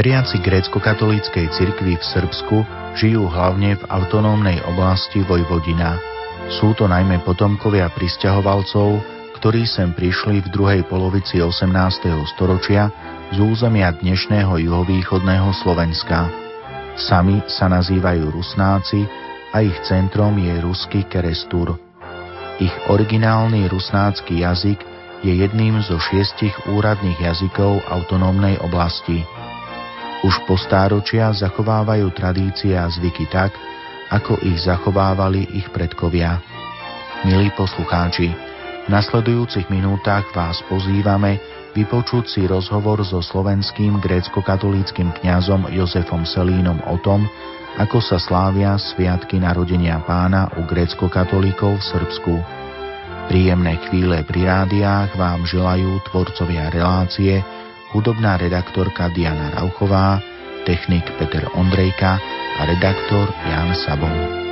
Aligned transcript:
Veriaci 0.00 0.40
grécko-katolíckej 0.40 1.52
cirkvi 1.52 2.00
v 2.00 2.00
Srbsku 2.00 2.64
žijú 2.96 3.28
hlavne 3.28 3.76
v 3.76 3.84
autonómnej 3.84 4.56
oblasti 4.64 5.20
Vojvodina. 5.20 6.00
Sú 6.48 6.72
to 6.72 6.88
najmä 6.88 7.20
potomkovia 7.20 7.92
pristahovalcov, 7.92 8.96
ktorí 9.36 9.68
sem 9.68 9.92
prišli 9.92 10.40
v 10.40 10.48
druhej 10.56 10.88
polovici 10.88 11.44
18. 11.44 12.16
storočia 12.32 12.88
z 13.28 13.44
územia 13.44 13.92
dnešného 13.92 14.72
juhovýchodného 14.72 15.52
Slovenska. 15.60 16.32
Sami 16.96 17.44
sa 17.44 17.68
nazývajú 17.68 18.32
Rusnáci 18.32 19.04
a 19.52 19.60
ich 19.60 19.76
centrom 19.84 20.32
je 20.40 20.64
ruský 20.64 21.04
Kerestur. 21.12 21.76
Ich 22.56 22.72
originálny 22.88 23.68
rusnácky 23.68 24.48
jazyk 24.48 24.80
je 25.20 25.44
jedným 25.44 25.84
zo 25.84 26.00
šiestich 26.00 26.56
úradných 26.72 27.20
jazykov 27.20 27.84
autonómnej 27.84 28.56
oblasti. 28.64 29.39
Už 30.20 30.36
po 30.44 30.60
stáročia 30.60 31.32
zachovávajú 31.32 32.12
tradície 32.12 32.76
a 32.76 32.84
zvyky 32.92 33.24
tak, 33.32 33.56
ako 34.12 34.36
ich 34.44 34.60
zachovávali 34.68 35.48
ich 35.56 35.72
predkovia. 35.72 36.44
Milí 37.24 37.48
poslucháči, 37.56 38.28
v 38.84 38.88
nasledujúcich 38.92 39.72
minútach 39.72 40.28
vás 40.36 40.60
pozývame 40.68 41.40
vypočuť 41.72 42.24
si 42.28 42.42
rozhovor 42.44 43.00
so 43.00 43.24
slovenským 43.24 43.96
grécko-katolíckým 44.02 45.08
kňazom 45.24 45.72
Jozefom 45.72 46.28
Selínom 46.28 46.84
o 46.84 47.00
tom, 47.00 47.24
ako 47.80 48.02
sa 48.04 48.20
slávia 48.20 48.76
sviatky 48.76 49.40
narodenia 49.40 50.04
pána 50.04 50.52
u 50.58 50.68
grécko-katolíkov 50.68 51.80
v 51.80 51.88
Srbsku. 51.96 52.34
Príjemné 53.30 53.78
chvíle 53.88 54.26
pri 54.26 54.42
rádiách 54.52 55.16
vám 55.16 55.46
želajú 55.46 56.02
tvorcovia 56.10 56.68
relácie 56.68 57.40
hudobná 57.92 58.38
redaktorka 58.38 59.10
Diana 59.10 59.50
Rauchová, 59.54 60.22
technik 60.66 61.06
Peter 61.18 61.46
Ondrejka 61.54 62.18
a 62.58 62.62
redaktor 62.66 63.30
Jan 63.46 63.74
Sabov. 63.74 64.49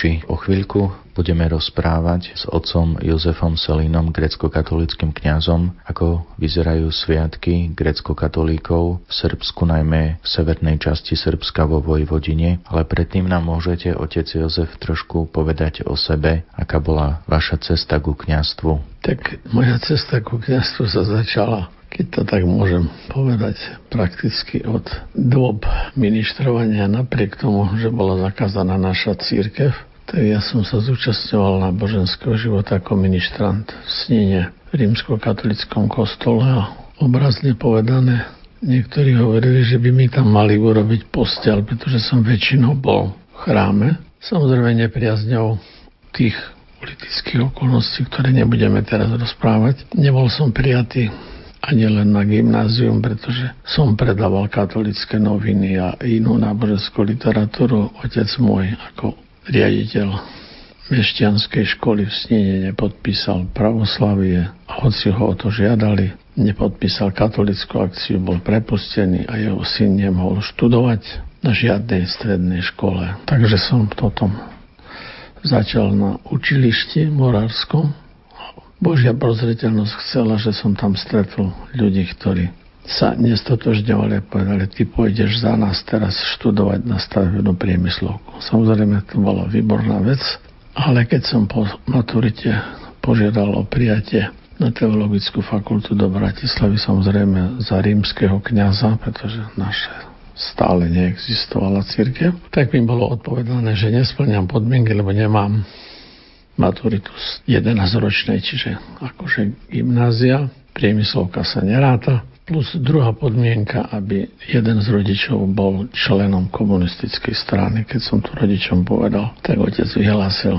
Poslucháči, 0.00 0.24
o 0.32 0.36
chvíľku 0.40 0.80
budeme 1.12 1.44
rozprávať 1.44 2.32
s 2.32 2.48
otcom 2.48 2.96
Jozefom 3.04 3.60
Selínom, 3.60 4.08
grecko-katolickým 4.08 5.12
kňazom, 5.12 5.76
ako 5.84 6.24
vyzerajú 6.40 6.88
sviatky 6.88 7.76
grecko-katolíkov 7.76 9.04
v 9.04 9.12
Srbsku, 9.12 9.68
najmä 9.68 10.16
v 10.16 10.26
severnej 10.26 10.80
časti 10.80 11.20
Srbska 11.20 11.68
vo 11.68 11.84
Vojvodine. 11.84 12.64
Ale 12.64 12.88
predtým 12.88 13.28
nám 13.28 13.44
môžete, 13.44 13.92
otec 13.92 14.24
Jozef, 14.24 14.72
trošku 14.80 15.28
povedať 15.28 15.84
o 15.84 15.92
sebe, 16.00 16.48
aká 16.56 16.80
bola 16.80 17.20
vaša 17.28 17.60
cesta 17.60 18.00
ku 18.00 18.16
kňazstvu. 18.16 19.04
Tak 19.04 19.52
moja 19.52 19.76
cesta 19.84 20.24
ku 20.24 20.40
kňazstvu 20.40 20.84
sa 20.88 21.04
začala 21.04 21.68
keď 21.90 22.06
to 22.06 22.22
tak 22.22 22.46
môžem 22.46 22.86
povedať, 23.10 23.58
prakticky 23.90 24.62
od 24.62 24.86
dôb 25.10 25.66
ministrovania, 25.98 26.86
napriek 26.86 27.34
tomu, 27.34 27.66
že 27.82 27.90
bola 27.90 28.30
zakázaná 28.30 28.78
naša 28.78 29.18
církev, 29.18 29.74
ja 30.18 30.42
som 30.42 30.66
sa 30.66 30.82
zúčastňoval 30.82 31.62
na 31.62 31.70
boženského 31.70 32.34
života 32.34 32.82
ako 32.82 32.98
ministrant 32.98 33.70
v 33.70 33.88
Snine 33.88 34.42
v 34.70 34.82
rímsko-katolickom 34.82 35.86
kostole 35.86 36.42
a 36.42 36.74
obrazne 36.98 37.54
povedané, 37.54 38.26
niektorí 38.62 39.14
hovorili, 39.14 39.62
že 39.62 39.78
by 39.78 39.90
mi 39.94 40.06
tam 40.10 40.30
mali 40.30 40.58
urobiť 40.58 41.10
postel, 41.14 41.62
pretože 41.62 42.02
som 42.02 42.26
väčšinou 42.26 42.74
bol 42.74 43.14
v 43.14 43.36
chráme. 43.46 43.88
Samozrejme 44.18 44.82
nepriazňou 44.86 45.58
tých 46.10 46.34
politických 46.82 47.54
okolností, 47.54 48.06
ktoré 48.10 48.34
nebudeme 48.34 48.82
teraz 48.82 49.10
rozprávať. 49.14 49.86
Nebol 49.94 50.26
som 50.26 50.50
prijatý 50.50 51.06
ani 51.60 51.86
len 51.86 52.08
na 52.10 52.24
gymnázium, 52.24 53.04
pretože 53.04 53.52
som 53.68 53.92
predával 53.92 54.48
katolické 54.48 55.20
noviny 55.20 55.76
a 55.76 55.94
inú 56.02 56.40
náboženskú 56.40 57.04
literatúru. 57.04 57.92
Otec 58.00 58.26
môj 58.40 58.74
ako 58.90 59.29
riaditeľ 59.48 60.08
mešťanskej 60.90 61.64
školy 61.78 62.02
v 62.04 62.12
Snine 62.12 62.54
nepodpísal 62.70 63.46
pravoslavie 63.54 64.50
a 64.50 64.72
hoci 64.82 65.14
ho 65.14 65.30
o 65.30 65.34
to 65.38 65.48
žiadali, 65.48 66.12
nepodpísal 66.34 67.14
katolickú 67.14 67.78
akciu, 67.80 68.18
bol 68.18 68.42
prepustený 68.42 69.24
a 69.30 69.38
jeho 69.38 69.62
syn 69.62 69.96
nemohol 69.96 70.42
študovať 70.42 71.00
na 71.46 71.54
žiadnej 71.54 72.10
strednej 72.10 72.60
škole. 72.74 73.06
Takže 73.24 73.56
som 73.56 73.86
potom 73.86 74.34
začal 75.46 75.94
na 75.94 76.20
učilišti 76.28 77.08
morárskom 77.08 77.94
Božia 78.80 79.12
prozreteľnosť 79.12 79.94
chcela, 80.04 80.40
že 80.40 80.56
som 80.56 80.72
tam 80.72 80.96
stretol 80.96 81.52
ľudí, 81.76 82.08
ktorí 82.16 82.48
sa 82.86 83.12
nestotožňovali 83.14 84.14
a 84.18 84.24
povedali, 84.24 84.64
ty 84.72 84.88
pôjdeš 84.88 85.44
za 85.44 85.54
nás 85.54 85.80
teraz 85.84 86.16
študovať 86.36 86.80
na 86.88 86.96
stavebnú 86.96 87.54
priemyslovku. 87.54 88.40
Samozrejme, 88.40 89.04
to 89.06 89.20
bola 89.20 89.44
výborná 89.46 90.00
vec, 90.00 90.20
ale 90.74 91.04
keď 91.04 91.22
som 91.28 91.44
po 91.44 91.68
maturite 91.86 92.50
požiadal 93.04 93.52
o 93.56 93.62
prijatie 93.68 94.32
na 94.60 94.68
teologickú 94.68 95.40
fakultu 95.40 95.96
do 95.96 96.08
Bratislavy, 96.12 96.76
samozrejme 96.76 97.64
za 97.64 97.80
rímskeho 97.80 98.44
kniaza, 98.44 98.96
pretože 99.00 99.40
naše 99.56 99.92
stále 100.36 100.88
neexistovala 100.88 101.84
církev, 101.84 102.32
tak 102.48 102.72
mi 102.72 102.84
bolo 102.84 103.12
odpovedané, 103.12 103.76
že 103.76 103.92
nesplňam 103.92 104.48
podmienky, 104.48 104.96
lebo 104.96 105.12
nemám 105.12 105.64
maturitu 106.60 107.12
z 107.16 107.60
11-ročnej, 107.60 108.40
čiže 108.40 108.76
akože 109.00 109.72
gymnázia, 109.72 110.48
priemyslovka 110.76 111.44
sa 111.44 111.64
neráta, 111.64 112.24
plus 112.50 112.74
druhá 112.82 113.14
podmienka, 113.14 113.86
aby 113.94 114.26
jeden 114.50 114.82
z 114.82 114.90
rodičov 114.90 115.38
bol 115.54 115.86
členom 115.94 116.50
komunistickej 116.50 117.30
strany. 117.30 117.86
Keď 117.86 118.00
som 118.02 118.18
to 118.18 118.34
rodičom 118.34 118.82
povedal, 118.82 119.38
tak 119.38 119.62
otec 119.62 119.86
vyhlásil, 119.86 120.58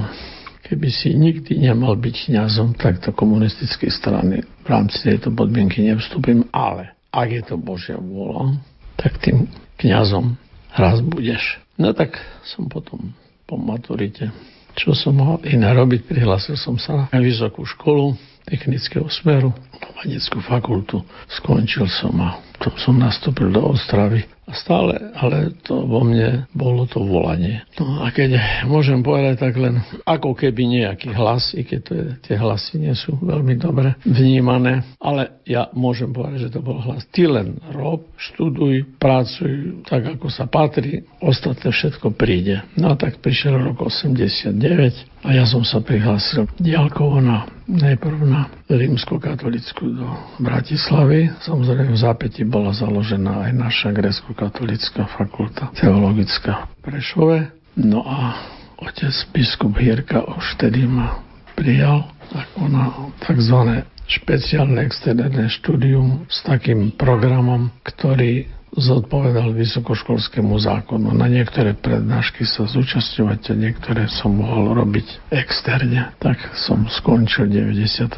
keby 0.63 0.87
si 0.87 1.11
nikdy 1.11 1.59
nemal 1.59 1.99
byť 1.99 2.31
kňazom, 2.31 2.79
tak 2.79 3.03
do 3.03 3.11
komunistickej 3.11 3.91
strany 3.91 4.39
v 4.39 4.67
rámci 4.71 5.03
tejto 5.03 5.35
podmienky 5.35 5.83
nevstúpim, 5.83 6.47
ale 6.55 6.95
ak 7.11 7.27
je 7.27 7.43
to 7.43 7.59
Božia 7.59 7.99
vôľa, 7.99 8.55
tak 8.95 9.19
tým 9.19 9.51
kňazom 9.75 10.39
raz 10.71 11.03
budeš. 11.03 11.59
No 11.75 11.91
tak 11.91 12.15
som 12.47 12.71
potom 12.71 13.11
po 13.43 13.59
maturite, 13.59 14.31
čo 14.79 14.95
som 14.95 15.19
mohol 15.19 15.43
iné 15.43 15.67
robiť, 15.75 16.07
prihlásil 16.07 16.55
som 16.55 16.79
sa 16.79 17.11
na 17.11 17.19
vysokú 17.19 17.67
školu 17.67 18.15
technického 18.47 19.11
smeru, 19.11 19.51
na 19.81 20.39
fakultu. 20.41 21.01
Skončil 21.29 21.87
som 21.87 22.15
a 22.21 22.41
potom 22.61 22.77
som 22.77 22.95
nastúpil 23.01 23.49
do 23.49 23.73
Ostravy 23.73 24.21
a 24.45 24.53
stále, 24.53 24.93
ale 25.17 25.49
to 25.65 25.81
vo 25.81 26.05
mne 26.05 26.45
bolo 26.53 26.85
to 26.85 27.01
volanie. 27.01 27.65
No 27.81 28.05
a 28.05 28.13
keď 28.13 28.37
môžem 28.69 29.01
povedať 29.01 29.41
tak 29.41 29.57
len 29.57 29.81
ako 30.05 30.37
keby 30.37 30.69
nejaký 30.69 31.09
hlas, 31.09 31.57
i 31.57 31.65
keď 31.65 31.79
to 31.81 31.91
je, 31.97 32.05
tie 32.21 32.35
hlasy 32.37 32.77
nie 32.77 32.93
sú 32.93 33.17
veľmi 33.17 33.57
dobre 33.57 33.97
vnímané, 34.05 34.85
ale 35.01 35.41
ja 35.49 35.73
môžem 35.73 36.13
povedať, 36.13 36.51
že 36.51 36.53
to 36.53 36.61
bol 36.61 36.77
hlas. 36.77 37.01
Ty 37.09 37.33
len 37.33 37.57
rob, 37.73 38.05
študuj, 38.19 38.85
pracuj 39.01 39.81
tak, 39.89 40.19
ako 40.19 40.29
sa 40.29 40.45
patrí, 40.45 41.01
ostatné 41.17 41.73
všetko 41.73 42.13
príde. 42.13 42.61
No 42.77 42.93
a 42.93 42.95
tak 42.99 43.23
prišiel 43.25 43.57
rok 43.57 43.89
89 43.89 45.25
a 45.25 45.29
ja 45.33 45.49
som 45.49 45.65
sa 45.65 45.81
prihlásil 45.81 46.45
diálkovo 46.61 47.17
na 47.25 47.49
najprv 47.71 48.19
na 48.27 48.51
rímsko-katolickú 48.71 49.85
do 49.91 50.07
Bratislavy. 50.39 51.31
Samozrejme 51.43 51.91
v 51.91 51.99
zápäti 51.99 52.41
bola 52.47 52.71
založená 52.71 53.49
aj 53.49 53.51
naša 53.51 53.89
grecko-katolická 53.91 55.07
fakulta 55.11 55.71
teologická 55.75 56.67
v 56.67 56.73
Prešove. 56.79 57.37
No 57.79 58.03
a 58.03 58.35
otec 58.79 59.13
biskup 59.35 59.75
Hierka 59.79 60.23
už 60.23 60.59
vtedy 60.59 60.87
ma 60.87 61.19
prijal 61.55 62.07
ako 62.31 62.61
na 62.71 62.85
tzv. 63.19 63.83
špeciálne 64.07 64.79
externé 64.87 65.51
štúdium 65.51 66.27
s 66.31 66.43
takým 66.47 66.95
programom, 66.95 67.71
ktorý 67.83 68.47
zodpovedal 68.71 69.51
vysokoškolskému 69.51 70.55
zákonu. 70.55 71.11
Na 71.11 71.27
niektoré 71.27 71.75
prednášky 71.75 72.47
sa 72.47 72.63
zúčastňovať 72.63 73.51
a 73.51 73.53
niektoré 73.55 74.07
som 74.07 74.31
mohol 74.31 74.71
robiť 74.71 75.31
externe. 75.31 76.15
Tak 76.23 76.55
som 76.55 76.87
skončil 76.87 77.51
v 77.51 77.75
94. 77.75 78.15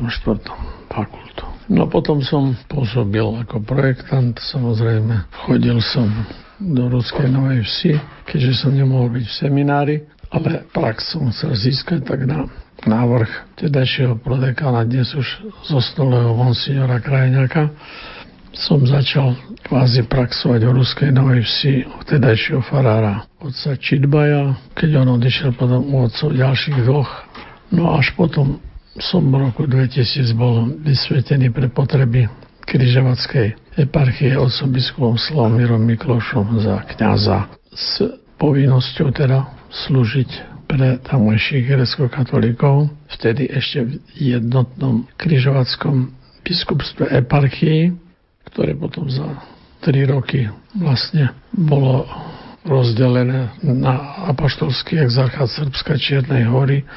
fakultu. 0.94 1.44
No 1.72 1.90
potom 1.90 2.22
som 2.22 2.54
pôsobil 2.70 3.24
ako 3.24 3.64
projektant, 3.64 4.36
samozrejme. 4.38 5.26
Chodil 5.48 5.80
som 5.82 6.06
do 6.62 6.92
Ruskej 6.92 7.32
Novej 7.32 7.66
Vsi, 7.66 7.94
keďže 8.30 8.68
som 8.68 8.72
nemohol 8.76 9.10
byť 9.10 9.26
v 9.26 9.34
seminári, 9.34 9.96
ale 10.30 10.70
prax 10.70 11.18
som 11.18 11.34
chcel 11.34 11.56
získať 11.58 12.06
tak 12.06 12.30
na 12.30 12.46
návrh 12.84 13.58
tedajšieho 13.64 14.20
prodekána, 14.20 14.84
dnes 14.84 15.16
už 15.16 15.28
zosnulého 15.72 16.36
monsignora 16.36 17.00
Krajňaka, 17.00 17.72
som 18.54 18.86
začal 18.86 19.34
kvázi 19.66 20.06
praxovať 20.06 20.62
o 20.70 20.72
Ruskej 20.78 21.10
Novej 21.10 21.42
Vsi 21.42 21.74
u 21.90 22.00
tedajšieho 22.06 22.62
farára 22.70 23.26
otca 23.42 23.74
Čidbaja, 23.76 24.56
keď 24.78 25.04
on 25.04 25.18
odišiel 25.18 25.58
potom 25.58 25.82
u 25.90 26.06
otcov 26.06 26.32
ďalších 26.32 26.78
dvoch. 26.86 27.12
No 27.74 27.98
až 27.98 28.14
potom 28.14 28.62
som 29.02 29.26
v 29.26 29.50
roku 29.50 29.66
2000 29.66 30.38
bol 30.38 30.70
vysvetený 30.86 31.50
pre 31.50 31.66
potreby 31.74 32.30
križovatskej 32.70 33.78
eparchie 33.82 34.38
otcom 34.38 34.70
biskupom 34.70 35.16
Slavomírom 35.18 35.82
Miklošom 35.82 36.62
za 36.62 36.86
kňaza 36.94 37.50
s 37.74 38.06
povinnosťou 38.38 39.10
teda 39.18 39.50
slúžiť 39.74 40.30
pre 40.70 41.02
tamojších 41.02 41.70
grecko-katolíkov, 41.70 42.90
vtedy 43.18 43.50
ešte 43.50 43.84
v 43.84 43.92
jednotnom 44.38 45.10
križovackom 45.18 46.14
biskupstve 46.46 47.10
eparchii 47.10 48.03
ktoré 48.54 48.78
potom 48.78 49.10
za 49.10 49.26
3 49.82 50.14
roky 50.14 50.48
vlastne 50.78 51.34
bolo 51.52 52.06
rozdelené 52.64 53.52
na 53.60 54.24
apoštolský 54.32 55.02
exarchát 55.04 55.52
Srbska 55.52 56.00
Čiernej 56.00 56.48
hory 56.48 56.88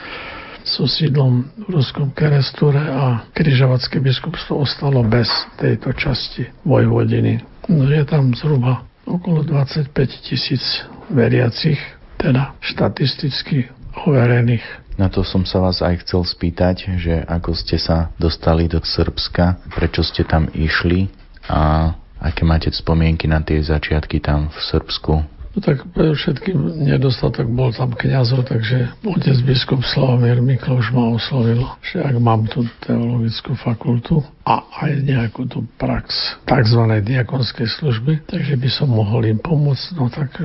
so 0.63 0.87
sídlom 0.87 1.49
v 1.67 1.79
Ruskom 1.79 2.15
Kerestúre 2.15 2.79
a 2.79 3.27
križovatské 3.35 3.99
biskupstvo 3.99 4.63
ostalo 4.63 5.03
bez 5.03 5.27
tejto 5.59 5.91
časti 5.97 6.47
Vojvodiny. 6.63 7.43
No 7.67 7.91
je 7.91 8.05
tam 8.07 8.35
zhruba 8.35 8.87
okolo 9.07 9.43
25 9.43 9.91
tisíc 10.27 10.63
veriacich, 11.11 11.79
teda 12.19 12.55
štatisticky 12.63 13.71
overených. 14.07 14.63
Na 14.97 15.07
to 15.13 15.23
som 15.23 15.47
sa 15.47 15.61
vás 15.63 15.85
aj 15.85 16.07
chcel 16.07 16.25
spýtať, 16.27 16.99
že 16.99 17.15
ako 17.27 17.53
ste 17.55 17.77
sa 17.79 18.11
dostali 18.19 18.67
do 18.67 18.83
Srbska, 18.83 19.71
prečo 19.77 20.03
ste 20.03 20.27
tam 20.27 20.51
išli 20.51 21.26
a 21.49 21.93
aké 22.21 22.43
máte 22.43 22.73
spomienky 22.73 23.31
na 23.31 23.43
tie 23.43 23.63
začiatky 23.63 24.23
tam 24.23 24.49
v 24.51 24.59
Srbsku? 24.59 25.13
No 25.57 25.65
tak 25.65 25.89
všetkým 25.97 26.85
nedostatok 26.85 27.49
bol 27.49 27.73
tam 27.73 27.97
kňazov, 27.97 28.45
takže 28.45 28.93
otec 29.09 29.41
biskup 29.41 29.81
Slavomír 29.81 30.45
Mikloš 30.45 30.93
ma 30.93 31.17
oslovil, 31.17 31.65
že 31.81 32.05
ak 32.05 32.21
mám 32.21 32.45
tú 32.45 32.69
teologickú 32.85 33.57
fakultu 33.57 34.21
a 34.45 34.61
aj 34.85 35.01
nejakú 35.01 35.49
tú 35.49 35.65
prax 35.81 36.37
tzv. 36.45 37.01
diakonskej 37.01 37.73
služby, 37.73 38.29
takže 38.29 38.53
by 38.61 38.69
som 38.69 38.93
mohol 38.93 39.25
im 39.33 39.41
pomôcť. 39.41 39.97
No 39.97 40.13
tak 40.13 40.37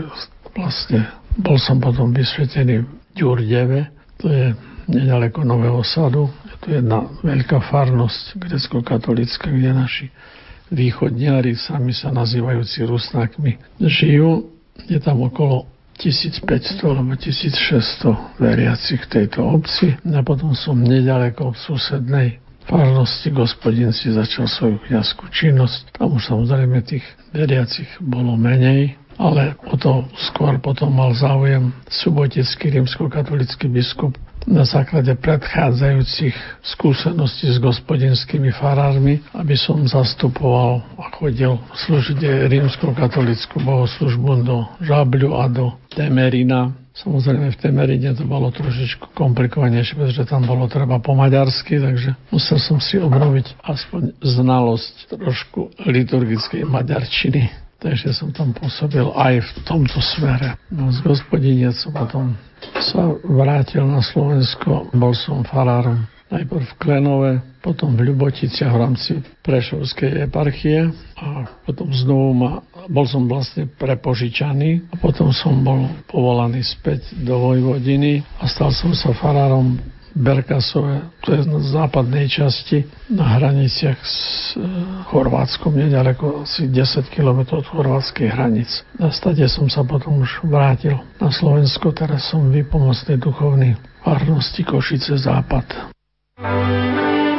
vlastne 0.55 1.11
bol 1.35 1.59
som 1.59 1.83
potom 1.83 2.15
vysvetený 2.15 2.87
v 2.87 2.89
Ďurdeve, 3.11 3.91
to 4.15 4.31
je 4.31 4.55
nedaleko 4.87 5.43
Nového 5.43 5.83
sadu. 5.83 6.31
Je 6.47 6.55
to 6.63 6.67
jedna 6.71 7.11
veľká 7.19 7.59
farnosť 7.67 8.39
grecko-katolická, 8.39 9.51
kde 9.51 9.75
naši 9.75 10.07
východniari, 10.71 11.53
sami 11.59 11.91
sa 11.91 12.09
nazývajúci 12.09 12.87
Rusnákmi, 12.87 13.59
žijú. 13.83 14.49
Je 14.87 14.97
tam 14.97 15.21
okolo 15.21 15.67
1500 15.99 16.81
alebo 16.81 17.13
1600 17.13 18.41
veriacich 18.41 19.05
v 19.05 19.11
tejto 19.11 19.45
obci. 19.45 19.93
A 20.01 20.23
potom 20.25 20.55
som 20.57 20.79
nedaleko 20.79 21.53
v 21.53 21.61
susednej 21.61 22.27
farnosti 22.65 23.29
gospodin 23.29 23.91
si 23.91 24.09
začal 24.09 24.47
svoju 24.47 24.81
kniazskú 24.87 25.27
činnosť. 25.29 25.99
Tam 25.99 26.15
už 26.15 26.23
samozrejme 26.31 26.81
tých 26.81 27.05
veriacich 27.35 27.89
bolo 28.01 28.39
menej, 28.39 28.95
ale 29.19 29.53
o 29.67 29.75
to 29.77 30.07
skôr 30.31 30.57
potom 30.57 30.95
mal 30.95 31.13
záujem 31.13 31.75
subotecký 31.91 32.73
rímsko-katolický 32.79 33.69
biskup 33.69 34.17
na 34.49 34.65
základe 34.65 35.13
predchádzajúcich 35.17 36.33
skúseností 36.65 37.49
s 37.53 37.61
gospodinskými 37.61 38.49
farármi, 38.55 39.21
aby 39.37 39.53
som 39.53 39.85
zastupoval 39.85 40.81
a 40.97 41.13
chodil 41.13 41.61
slúžiť 41.85 42.49
rímsko-katolickú 42.49 43.61
bohoslužbu 43.61 44.31
do 44.41 44.57
Žabľu 44.81 45.29
a 45.37 45.45
do 45.51 45.65
Temerina. 45.93 46.73
Samozrejme 46.91 47.55
v 47.55 47.59
Temerine 47.61 48.11
to 48.17 48.27
bolo 48.27 48.51
trošičku 48.51 49.15
komplikovanejšie, 49.15 49.95
pretože 49.95 50.27
tam 50.27 50.43
bolo 50.43 50.67
treba 50.67 50.99
po 50.99 51.15
maďarsky, 51.15 51.79
takže 51.79 52.17
musel 52.33 52.59
som 52.59 52.83
si 52.83 52.99
obnoviť 52.99 53.63
aspoň 53.63 54.19
znalosť 54.19 55.15
trošku 55.15 55.71
liturgickej 55.87 56.67
maďarčiny. 56.67 57.60
Takže 57.81 58.13
som 58.13 58.29
tam 58.29 58.53
pôsobil 58.53 59.03
aj 59.17 59.41
v 59.41 59.51
tomto 59.65 59.97
smere. 59.97 60.53
No 60.69 60.93
z 60.93 61.01
gospodine 61.01 61.73
som 61.73 61.89
potom 61.89 62.37
sa 62.77 63.09
vrátil 63.25 63.81
na 63.89 64.05
Slovensko. 64.05 64.93
Bol 64.93 65.17
som 65.17 65.41
farárom 65.41 66.05
najprv 66.31 66.63
v 66.63 66.77
Klenove, 66.79 67.31
potom 67.59 67.97
v 67.97 68.07
Ľuboticiach 68.07 68.71
v 68.71 68.81
rámci 68.81 69.11
Prešovskej 69.43 70.31
eparchie 70.31 70.93
a 71.19 71.43
potom 71.67 71.91
znovu 71.91 72.31
ma, 72.31 72.51
bol 72.87 73.03
som 73.03 73.27
vlastne 73.27 73.67
prepožičaný 73.67 74.93
a 74.93 74.95
potom 74.95 75.35
som 75.35 75.59
bol 75.59 75.91
povolaný 76.07 76.63
späť 76.63 77.17
do 77.19 77.35
Vojvodiny 77.35 78.23
a 78.39 78.47
stal 78.47 78.71
som 78.71 78.95
sa 78.95 79.11
farárom 79.11 79.75
Berkasové, 80.11 81.07
to 81.23 81.31
je 81.31 81.41
na 81.47 81.59
západnej 81.63 82.27
časti 82.27 82.83
na 83.07 83.39
hraniciach 83.39 83.99
s 84.03 84.17
e, 84.53 84.63
Chorvátskom, 85.07 85.71
nedaleko 85.71 86.43
asi 86.43 86.67
10 86.67 87.07
km 87.07 87.63
od 87.63 87.67
chorvátskej 87.67 88.27
hranic. 88.27 88.69
Na 88.99 89.11
stade 89.11 89.47
som 89.47 89.71
sa 89.71 89.87
potom 89.87 90.19
už 90.19 90.43
vrátil 90.43 90.99
na 91.17 91.31
Slovensko, 91.31 91.95
teraz 91.95 92.27
som 92.27 92.51
vypomocný 92.51 93.15
duchovný 93.15 93.79
farnosti 94.03 94.61
Košice 94.67 95.15
Západ. 95.15 95.93
thank 96.41 97.25
you 97.25 97.30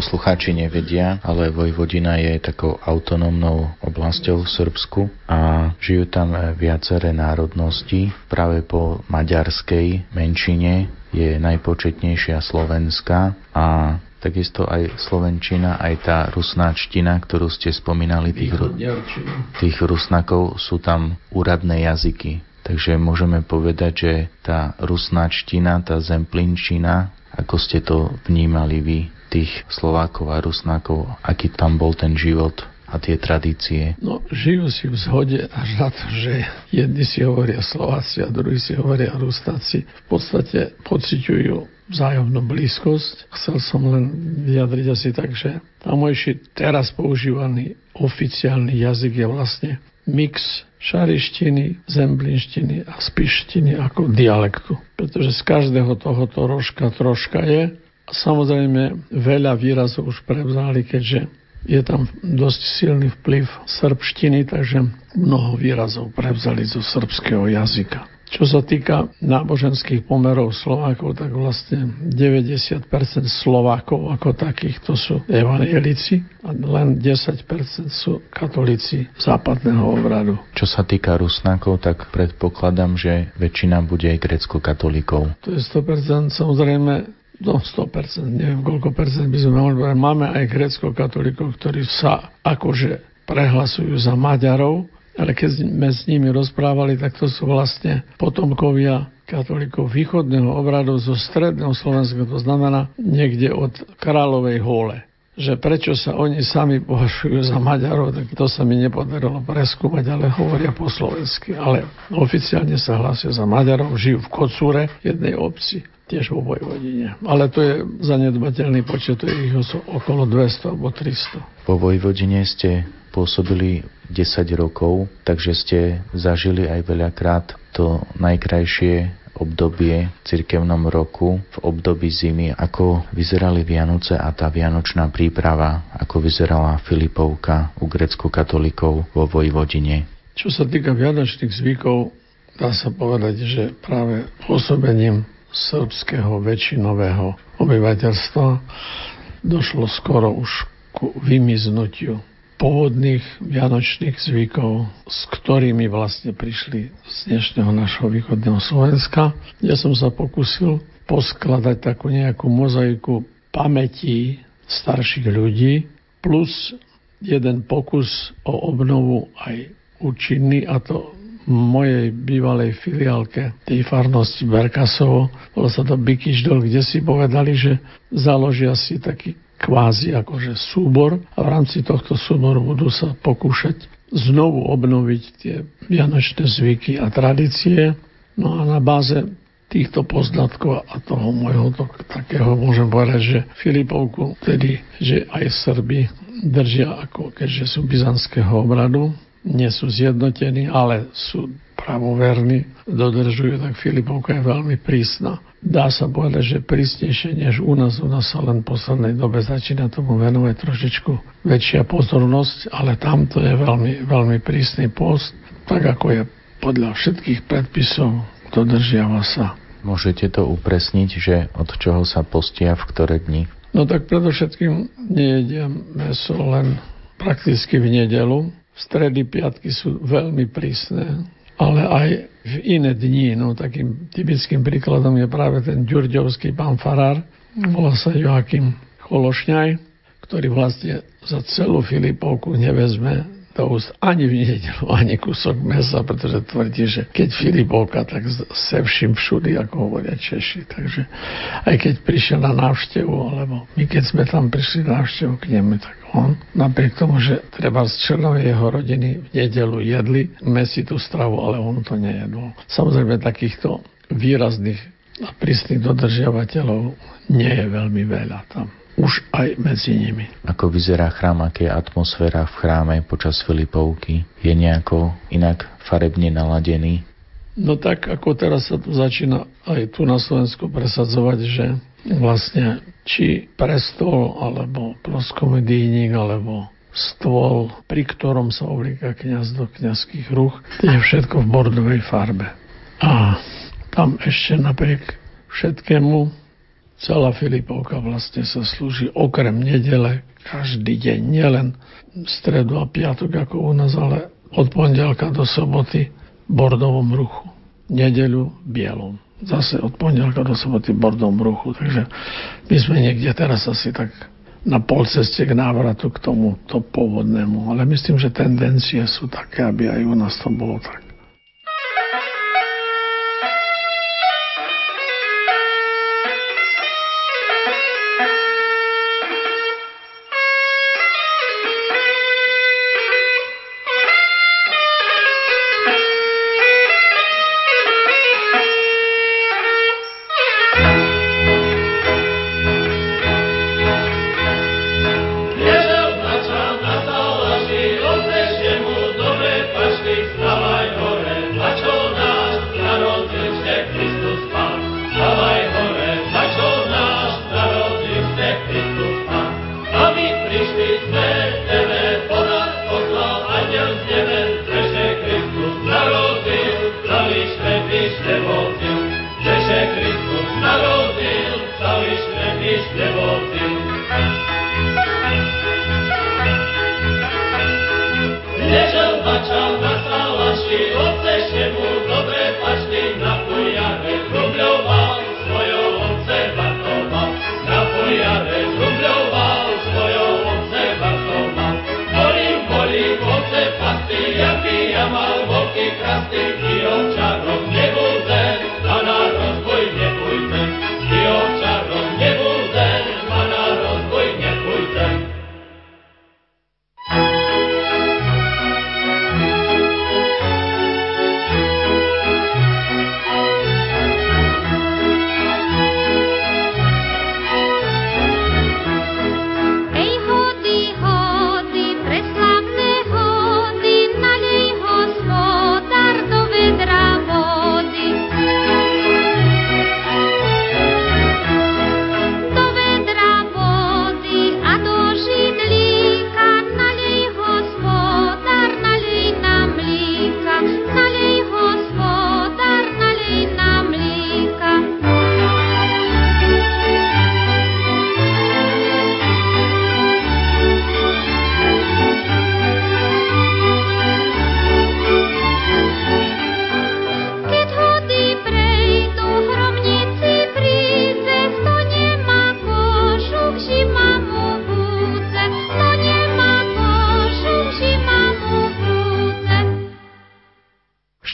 poslucháči 0.00 0.56
nevedia, 0.56 1.20
ale 1.20 1.52
Vojvodina 1.52 2.16
je 2.16 2.40
takou 2.40 2.80
autonómnou 2.80 3.68
oblasťou 3.84 4.48
v 4.48 4.48
Srbsku 4.48 5.00
a 5.28 5.70
žijú 5.76 6.08
tam 6.08 6.32
viaceré 6.56 7.12
národnosti. 7.12 8.08
Práve 8.32 8.64
po 8.64 9.04
maďarskej 9.12 10.08
menšine 10.16 10.88
je 11.12 11.36
najpočetnejšia 11.36 12.40
slovenská 12.40 13.52
a 13.52 14.00
takisto 14.24 14.64
aj 14.64 14.96
slovenčina, 14.96 15.76
aj 15.76 15.94
tá 16.00 16.18
rusnáčtina, 16.32 17.20
ktorú 17.20 17.52
ste 17.52 17.68
spomínali, 17.68 18.32
tých, 18.32 18.56
tých 19.60 19.76
rusnakov, 19.84 20.56
sú 20.56 20.80
tam 20.80 21.20
úradné 21.28 21.84
jazyky. 21.84 22.40
Takže 22.64 22.96
môžeme 22.96 23.44
povedať, 23.44 23.92
že 23.92 24.12
tá 24.40 24.72
rusnáčtina, 24.80 25.84
tá 25.84 26.00
zemplinčina, 26.00 27.12
ako 27.36 27.54
ste 27.60 27.84
to 27.84 28.16
vnímali 28.24 28.80
vy? 28.80 29.19
Tých 29.30 29.50
Slovákov 29.70 30.26
a 30.34 30.42
Rusnákov, 30.42 31.06
aký 31.22 31.54
tam 31.54 31.78
bol 31.78 31.94
ten 31.94 32.18
život 32.18 32.66
a 32.90 32.98
tie 32.98 33.14
tradície? 33.14 33.94
No, 34.02 34.18
žijú 34.34 34.66
si 34.66 34.90
v 34.90 34.96
zhode 34.98 35.38
až 35.46 35.68
na 35.78 35.88
to, 35.94 36.04
že 36.10 36.32
jedni 36.74 37.06
si 37.06 37.22
hovoria 37.22 37.62
Slováci 37.62 38.26
a 38.26 38.28
druhí 38.28 38.58
si 38.58 38.74
hovoria 38.74 39.14
Rustáci. 39.14 39.86
V 39.86 40.06
podstate 40.10 40.74
pociťujú 40.82 41.86
vzájomnú 41.90 42.42
blízkosť. 42.42 43.30
Chcel 43.30 43.56
som 43.62 43.86
len 43.86 44.10
vyjadriť 44.46 44.86
asi 44.90 45.08
tak, 45.14 45.30
že 45.38 45.62
tamojší 45.86 46.54
teraz 46.54 46.90
používaný 46.90 47.78
oficiálny 47.94 48.74
jazyk 48.74 49.14
je 49.22 49.26
vlastne 49.26 49.70
mix 50.10 50.66
šarištiny, 50.80 51.84
zemblinštiny 51.86 52.88
a 52.88 52.96
spištiny 52.98 53.76
ako 53.76 54.10
dialektu. 54.10 54.80
Pretože 54.96 55.36
z 55.36 55.42
každého 55.44 55.92
tohoto 56.00 56.48
rožka 56.48 56.88
troška 56.90 57.44
je. 57.44 57.62
Samozrejme 58.10 59.10
veľa 59.14 59.54
výrazov 59.54 60.10
už 60.10 60.26
prevzali, 60.26 60.82
keďže 60.82 61.30
je 61.68 61.80
tam 61.84 62.08
dosť 62.24 62.60
silný 62.80 63.08
vplyv 63.20 63.44
srbštiny, 63.68 64.48
takže 64.48 64.80
mnoho 65.16 65.60
výrazov 65.60 66.08
prevzali 66.16 66.64
zo 66.64 66.80
srbského 66.80 67.46
jazyka. 67.52 68.20
Čo 68.30 68.46
sa 68.46 68.62
týka 68.62 69.10
náboženských 69.18 70.06
pomerov 70.06 70.54
Slovákov, 70.54 71.18
tak 71.18 71.34
vlastne 71.34 71.90
90% 72.14 72.86
Slovákov 73.26 74.06
ako 74.14 74.38
takých 74.38 74.78
to 74.86 74.94
sú 74.94 75.18
evangelici 75.26 76.22
a 76.46 76.54
len 76.54 76.94
10% 77.02 77.90
sú 77.90 78.22
katolíci 78.30 79.10
západného 79.18 79.82
obradu. 79.82 80.38
Čo 80.54 80.70
sa 80.70 80.86
týka 80.86 81.18
Rusnákov, 81.18 81.82
tak 81.82 82.06
predpokladám, 82.14 82.94
že 82.94 83.34
väčšina 83.34 83.82
bude 83.82 84.06
aj 84.06 84.22
grecko-katolíkov. 84.22 85.34
To 85.42 85.50
je 85.50 85.58
100%, 85.58 86.30
samozrejme 86.30 87.19
No 87.40 87.56
100%, 87.56 88.20
neviem 88.28 88.60
koľko 88.60 88.92
percent 88.92 89.32
by 89.32 89.38
sme 89.40 89.52
mohli 89.56 89.74
povedať. 89.80 89.96
Máme 89.96 90.26
aj 90.28 90.44
grecko-katolíkov, 90.44 91.56
ktorí 91.56 91.88
sa 91.88 92.36
akože 92.44 93.24
prehlasujú 93.24 93.96
za 93.96 94.12
Maďarov, 94.12 94.84
ale 95.16 95.32
keď 95.32 95.64
sme 95.64 95.88
s 95.88 96.04
nimi 96.04 96.28
rozprávali, 96.28 97.00
tak 97.00 97.16
to 97.16 97.32
sú 97.32 97.48
vlastne 97.48 98.04
potomkovia 98.20 99.08
katolíkov 99.24 99.88
východného 99.88 100.52
obradu 100.52 101.00
zo 101.00 101.16
stredného 101.16 101.72
Slovenska, 101.72 102.28
to 102.28 102.38
znamená 102.42 102.92
niekde 102.98 103.54
od 103.54 103.72
Kráľovej 103.96 104.60
hole 104.60 104.98
že 105.40 105.56
prečo 105.56 105.96
sa 105.96 106.20
oni 106.20 106.44
sami 106.44 106.84
považujú 106.84 107.40
za 107.48 107.56
Maďarov, 107.56 108.12
tak 108.12 108.28
to 108.36 108.44
sa 108.44 108.60
mi 108.60 108.76
nepodarilo 108.76 109.40
preskúmať, 109.40 110.04
ale 110.12 110.28
hovoria 110.36 110.68
po 110.68 110.92
slovensky. 110.92 111.56
Ale 111.56 111.88
oficiálne 112.12 112.76
sa 112.76 113.00
hlásia 113.00 113.32
za 113.32 113.48
Maďarov, 113.48 113.96
žijú 113.96 114.20
v 114.20 114.28
Kocúre, 114.28 114.82
jednej 115.00 115.32
obci 115.32 115.80
tiež 116.10 116.34
vo 116.34 116.42
Vojvodine. 116.42 117.14
Ale 117.22 117.46
to 117.46 117.62
je 117.62 117.74
zanedbateľný 118.02 118.82
počet, 118.82 119.22
to 119.22 119.30
je 119.30 119.46
ich 119.46 119.54
okolo 119.86 120.26
200 120.26 120.74
alebo 120.74 120.90
300. 120.90 121.38
Po 121.62 121.78
Vojvodine 121.78 122.42
ste 122.42 122.90
pôsobili 123.14 123.86
10 124.10 124.42
rokov, 124.58 125.06
takže 125.22 125.54
ste 125.54 125.78
zažili 126.10 126.66
aj 126.66 126.80
veľakrát 126.82 127.46
to 127.70 128.02
najkrajšie 128.18 129.14
obdobie 129.40 130.10
v 130.10 130.20
cirkevnom 130.26 130.90
roku, 130.92 131.40
v 131.40 131.56
období 131.64 132.12
zimy, 132.12 132.52
ako 132.52 133.08
vyzerali 133.16 133.64
Vianoce 133.64 134.12
a 134.18 134.28
tá 134.36 134.52
vianočná 134.52 135.08
príprava, 135.08 135.88
ako 135.96 136.20
vyzerala 136.20 136.76
Filipovka 136.84 137.72
u 137.80 137.88
grecko-katolíkov 137.88 139.08
vo 139.14 139.24
Vojvodine. 139.24 140.04
Čo 140.36 140.52
sa 140.52 140.68
týka 140.68 140.92
vianočných 140.92 141.52
zvykov, 141.56 142.12
dá 142.60 142.76
sa 142.76 142.92
povedať, 142.92 143.34
že 143.48 143.62
práve 143.80 144.28
pôsobením 144.44 145.24
srbského 145.50 146.38
väčšinového 146.42 147.58
obyvateľstva 147.58 148.46
došlo 149.42 149.86
skoro 149.90 150.30
už 150.34 150.50
ku 150.94 151.14
vymiznutiu 151.22 152.20
pôvodných 152.60 153.24
vianočných 153.40 154.20
zvykov, 154.20 154.84
s 155.08 155.18
ktorými 155.32 155.88
vlastne 155.88 156.36
prišli 156.36 156.92
z 157.08 157.16
dnešného 157.32 157.72
našho 157.72 158.12
východného 158.12 158.60
Slovenska. 158.60 159.32
Ja 159.64 159.80
som 159.80 159.96
sa 159.96 160.12
pokusil 160.12 160.76
poskladať 161.08 161.80
takú 161.80 162.12
nejakú 162.12 162.52
mozaiku 162.52 163.24
pamätí 163.48 164.44
starších 164.68 165.26
ľudí 165.32 165.88
plus 166.20 166.76
jeden 167.24 167.64
pokus 167.64 168.36
o 168.44 168.52
obnovu 168.70 169.32
aj 169.40 169.72
účinný 170.04 170.68
a 170.68 170.80
to 170.84 171.16
mojej 171.48 172.12
bývalej 172.12 172.76
filiálke 172.84 173.56
tej 173.64 173.86
farnosti 173.88 174.44
Berkasovo. 174.44 175.32
Bolo 175.56 175.68
sa 175.72 175.86
to 175.86 175.96
Bikišdol, 175.96 176.64
kde 176.66 176.84
si 176.84 177.00
povedali, 177.00 177.56
že 177.56 177.80
založia 178.12 178.76
si 178.76 179.00
taký 179.00 179.36
kvázi 179.60 180.16
akože 180.16 180.56
súbor 180.56 181.20
a 181.36 181.38
v 181.44 181.48
rámci 181.48 181.84
tohto 181.84 182.16
súboru 182.16 182.64
budú 182.64 182.88
sa 182.88 183.12
pokúšať 183.12 183.88
znovu 184.10 184.66
obnoviť 184.72 185.22
tie 185.38 185.62
vianočné 185.86 186.44
zvyky 186.48 186.92
a 186.98 187.12
tradície. 187.12 187.94
No 188.34 188.56
a 188.56 188.64
na 188.64 188.80
báze 188.80 189.20
týchto 189.70 190.02
poznatkov 190.02 190.82
a 190.82 190.98
toho 190.98 191.30
môjho 191.30 191.70
to, 191.76 191.84
takého 192.10 192.58
môžem 192.58 192.90
povedať, 192.90 193.20
že 193.22 193.38
Filipovku, 193.62 194.34
tedy, 194.42 194.82
že 194.98 195.30
aj 195.30 195.44
Srby 195.62 196.10
držia 196.42 197.06
ako 197.06 197.30
keďže 197.30 197.70
sú 197.70 197.86
byzantského 197.86 198.50
obradu, 198.50 199.14
nie 199.44 199.70
sú 199.72 199.88
zjednotení, 199.88 200.68
ale 200.68 201.08
sú 201.16 201.48
pravoverní, 201.80 202.68
dodržujú, 202.84 203.56
tak 203.56 203.80
Filipovka 203.80 204.36
je 204.36 204.42
veľmi 204.44 204.76
prísna. 204.84 205.40
Dá 205.60 205.88
sa 205.92 206.08
povedať, 206.08 206.56
že 206.56 206.58
prísnejšie 206.64 207.36
než 207.36 207.60
u 207.60 207.72
nás. 207.76 208.00
U 208.00 208.08
nás 208.08 208.32
sa 208.32 208.40
len 208.40 208.64
v 208.64 208.68
poslednej 208.68 209.16
dobe 209.16 209.40
začína 209.40 209.88
tomu 209.92 210.16
venovať 210.20 210.56
trošičku 210.56 211.12
väčšia 211.44 211.84
pozornosť, 211.84 212.72
ale 212.72 213.00
tamto 213.00 213.40
je 213.40 213.52
veľmi, 213.56 214.04
veľmi 214.08 214.38
prísny 214.40 214.92
post, 214.92 215.32
tak 215.68 215.84
ako 215.84 216.06
je 216.12 216.22
podľa 216.60 216.92
všetkých 216.96 217.48
predpisov, 217.48 218.24
dodržiava 218.52 219.24
sa. 219.24 219.56
Môžete 219.80 220.28
to 220.28 220.44
upresniť, 220.44 221.10
že 221.16 221.36
od 221.56 221.72
čoho 221.80 222.04
sa 222.04 222.20
postia 222.20 222.76
v 222.76 222.84
ktoré 222.84 223.16
dni? 223.24 223.48
No 223.72 223.88
tak 223.88 224.10
predovšetkým 224.10 224.92
nejedia 225.08 225.70
meso 225.70 226.36
len 226.36 226.76
prakticky 227.16 227.80
v 227.80 228.04
nedelu, 228.04 228.52
stredy, 228.76 229.26
piatky 229.26 229.70
sú 229.72 230.00
veľmi 230.02 230.50
prísne, 230.50 231.26
ale 231.60 231.80
aj 231.84 232.08
v 232.46 232.54
iné 232.64 232.92
dni. 232.96 233.36
No, 233.36 233.52
takým 233.52 234.08
typickým 234.12 234.64
príkladom 234.64 235.16
je 235.18 235.26
práve 235.28 235.64
ten 235.64 235.84
ďurďovský 235.84 236.54
pán 236.56 236.76
Farár, 236.80 237.20
volá 237.74 237.92
sa 237.98 238.14
Joachim 238.14 238.76
Chološňaj, 239.10 239.76
ktorý 240.22 240.48
vlastne 240.54 241.02
za 241.26 241.42
celú 241.42 241.82
Filipovku 241.82 242.54
nevezme 242.54 243.39
do 243.54 243.66
úst 243.66 243.90
ani 243.98 244.30
v 244.30 244.46
nedelu, 244.46 244.84
ani 244.94 245.18
kúsok 245.18 245.58
mesa, 245.58 246.06
pretože 246.06 246.46
tvrdí, 246.46 246.86
že 246.86 247.02
keď 247.10 247.28
Filipovka, 247.34 248.06
tak 248.06 248.22
se 248.54 248.78
všim 248.82 249.14
všudy, 249.14 249.58
ako 249.58 249.74
hovoria 249.90 250.14
Češi. 250.14 250.70
Takže 250.70 251.02
aj 251.66 251.74
keď 251.78 251.94
prišiel 252.06 252.38
na 252.46 252.54
návštevu, 252.54 253.10
alebo 253.10 253.66
my 253.74 253.84
keď 253.90 254.02
sme 254.06 254.22
tam 254.22 254.48
prišli 254.48 254.86
na 254.86 255.02
návštevu 255.02 255.34
k 255.42 255.44
nemu, 255.58 255.82
tak 255.82 255.96
on, 256.14 256.38
napriek 256.54 256.94
tomu, 256.94 257.18
že 257.18 257.42
treba 257.54 257.86
z 257.86 257.94
členov 258.06 258.38
jeho 258.38 258.66
rodiny 258.70 259.08
v 259.18 259.26
nedelu 259.34 259.78
jedli 259.82 260.22
mesitú 260.46 260.98
stravu, 260.98 261.42
ale 261.42 261.58
on 261.58 261.82
to 261.82 261.98
nejedol. 261.98 262.54
Samozrejme 262.70 263.18
takýchto 263.18 263.82
výrazných 264.14 264.78
a 265.26 265.34
prísnych 265.36 265.82
dodržiavateľov 265.82 266.96
nie 267.30 267.50
je 267.50 267.66
veľmi 267.66 268.02
veľa 268.06 268.40
tam 268.50 268.79
už 269.00 269.24
aj 269.32 269.56
medzi 269.56 269.96
nimi. 269.96 270.28
Ako 270.44 270.68
vyzerá 270.68 271.08
chrám, 271.08 271.40
aké 271.40 271.64
je 271.64 271.72
atmosféra 271.72 272.44
v 272.44 272.54
chráme 272.60 272.94
počas 273.08 273.40
Filipovky? 273.48 274.28
Je 274.44 274.52
nejako 274.52 275.16
inak 275.32 275.64
farebne 275.88 276.28
naladený? 276.28 277.08
No 277.56 277.80
tak, 277.80 278.06
ako 278.06 278.36
teraz 278.36 278.68
sa 278.68 278.76
tu 278.76 278.92
začína 278.92 279.48
aj 279.64 279.96
tu 279.96 280.04
na 280.04 280.20
Slovensku 280.20 280.68
presadzovať, 280.68 281.38
že 281.48 281.66
vlastne 282.20 282.84
či 283.08 283.48
prestol, 283.56 284.36
alebo 284.38 284.94
proskomedijník, 285.02 286.12
alebo 286.14 286.68
stôl, 286.94 287.72
pri 287.88 288.06
ktorom 288.06 288.52
sa 288.54 288.68
oblíka 288.68 289.16
kniaz 289.16 289.52
do 289.56 289.66
kniazských 289.66 290.28
ruch, 290.30 290.56
je 290.84 290.94
všetko 290.94 291.42
v 291.42 291.50
bordovej 291.50 292.00
farbe. 292.06 292.48
A 293.00 293.40
tam 293.90 294.20
ešte 294.22 294.54
napriek 294.60 295.02
všetkému 295.50 296.30
celá 297.00 297.32
Filipovka 297.32 297.98
vlastne 297.98 298.44
sa 298.44 298.60
slúži 298.60 299.08
okrem 299.16 299.56
nedele 299.56 300.22
každý 300.44 300.96
deň, 301.00 301.18
nielen 301.20 301.68
stredu 302.28 302.80
a 302.80 302.88
piatok 302.88 303.48
ako 303.48 303.56
u 303.60 303.72
nás, 303.72 303.96
ale 303.96 304.32
od 304.52 304.68
pondelka 304.72 305.32
do 305.32 305.44
soboty 305.44 306.12
v 306.48 306.52
bordovom 306.52 307.12
ruchu. 307.12 307.46
Nedeľu 307.90 308.54
bielom. 308.62 309.18
Zase 309.40 309.80
od 309.80 309.96
pondelka 309.96 310.44
do 310.44 310.54
soboty 310.54 310.92
v 310.92 311.00
bordovom 311.00 311.40
ruchu. 311.40 311.74
Takže 311.74 312.06
my 312.68 312.76
sme 312.76 312.96
niekde 313.02 313.30
teraz 313.34 313.66
asi 313.66 313.90
tak 313.90 314.12
na 314.60 314.78
polceste 314.78 315.40
k 315.48 315.56
návratu 315.56 316.12
k 316.12 316.20
tomu 316.20 316.60
to 316.68 316.84
pôvodnému. 316.84 317.72
Ale 317.72 317.88
myslím, 317.88 318.20
že 318.20 318.30
tendencie 318.30 319.00
sú 319.08 319.26
také, 319.26 319.64
aby 319.64 319.88
aj 319.88 320.00
u 320.04 320.14
nás 320.14 320.36
to 320.38 320.52
bolo 320.52 320.76
tak. 320.78 321.09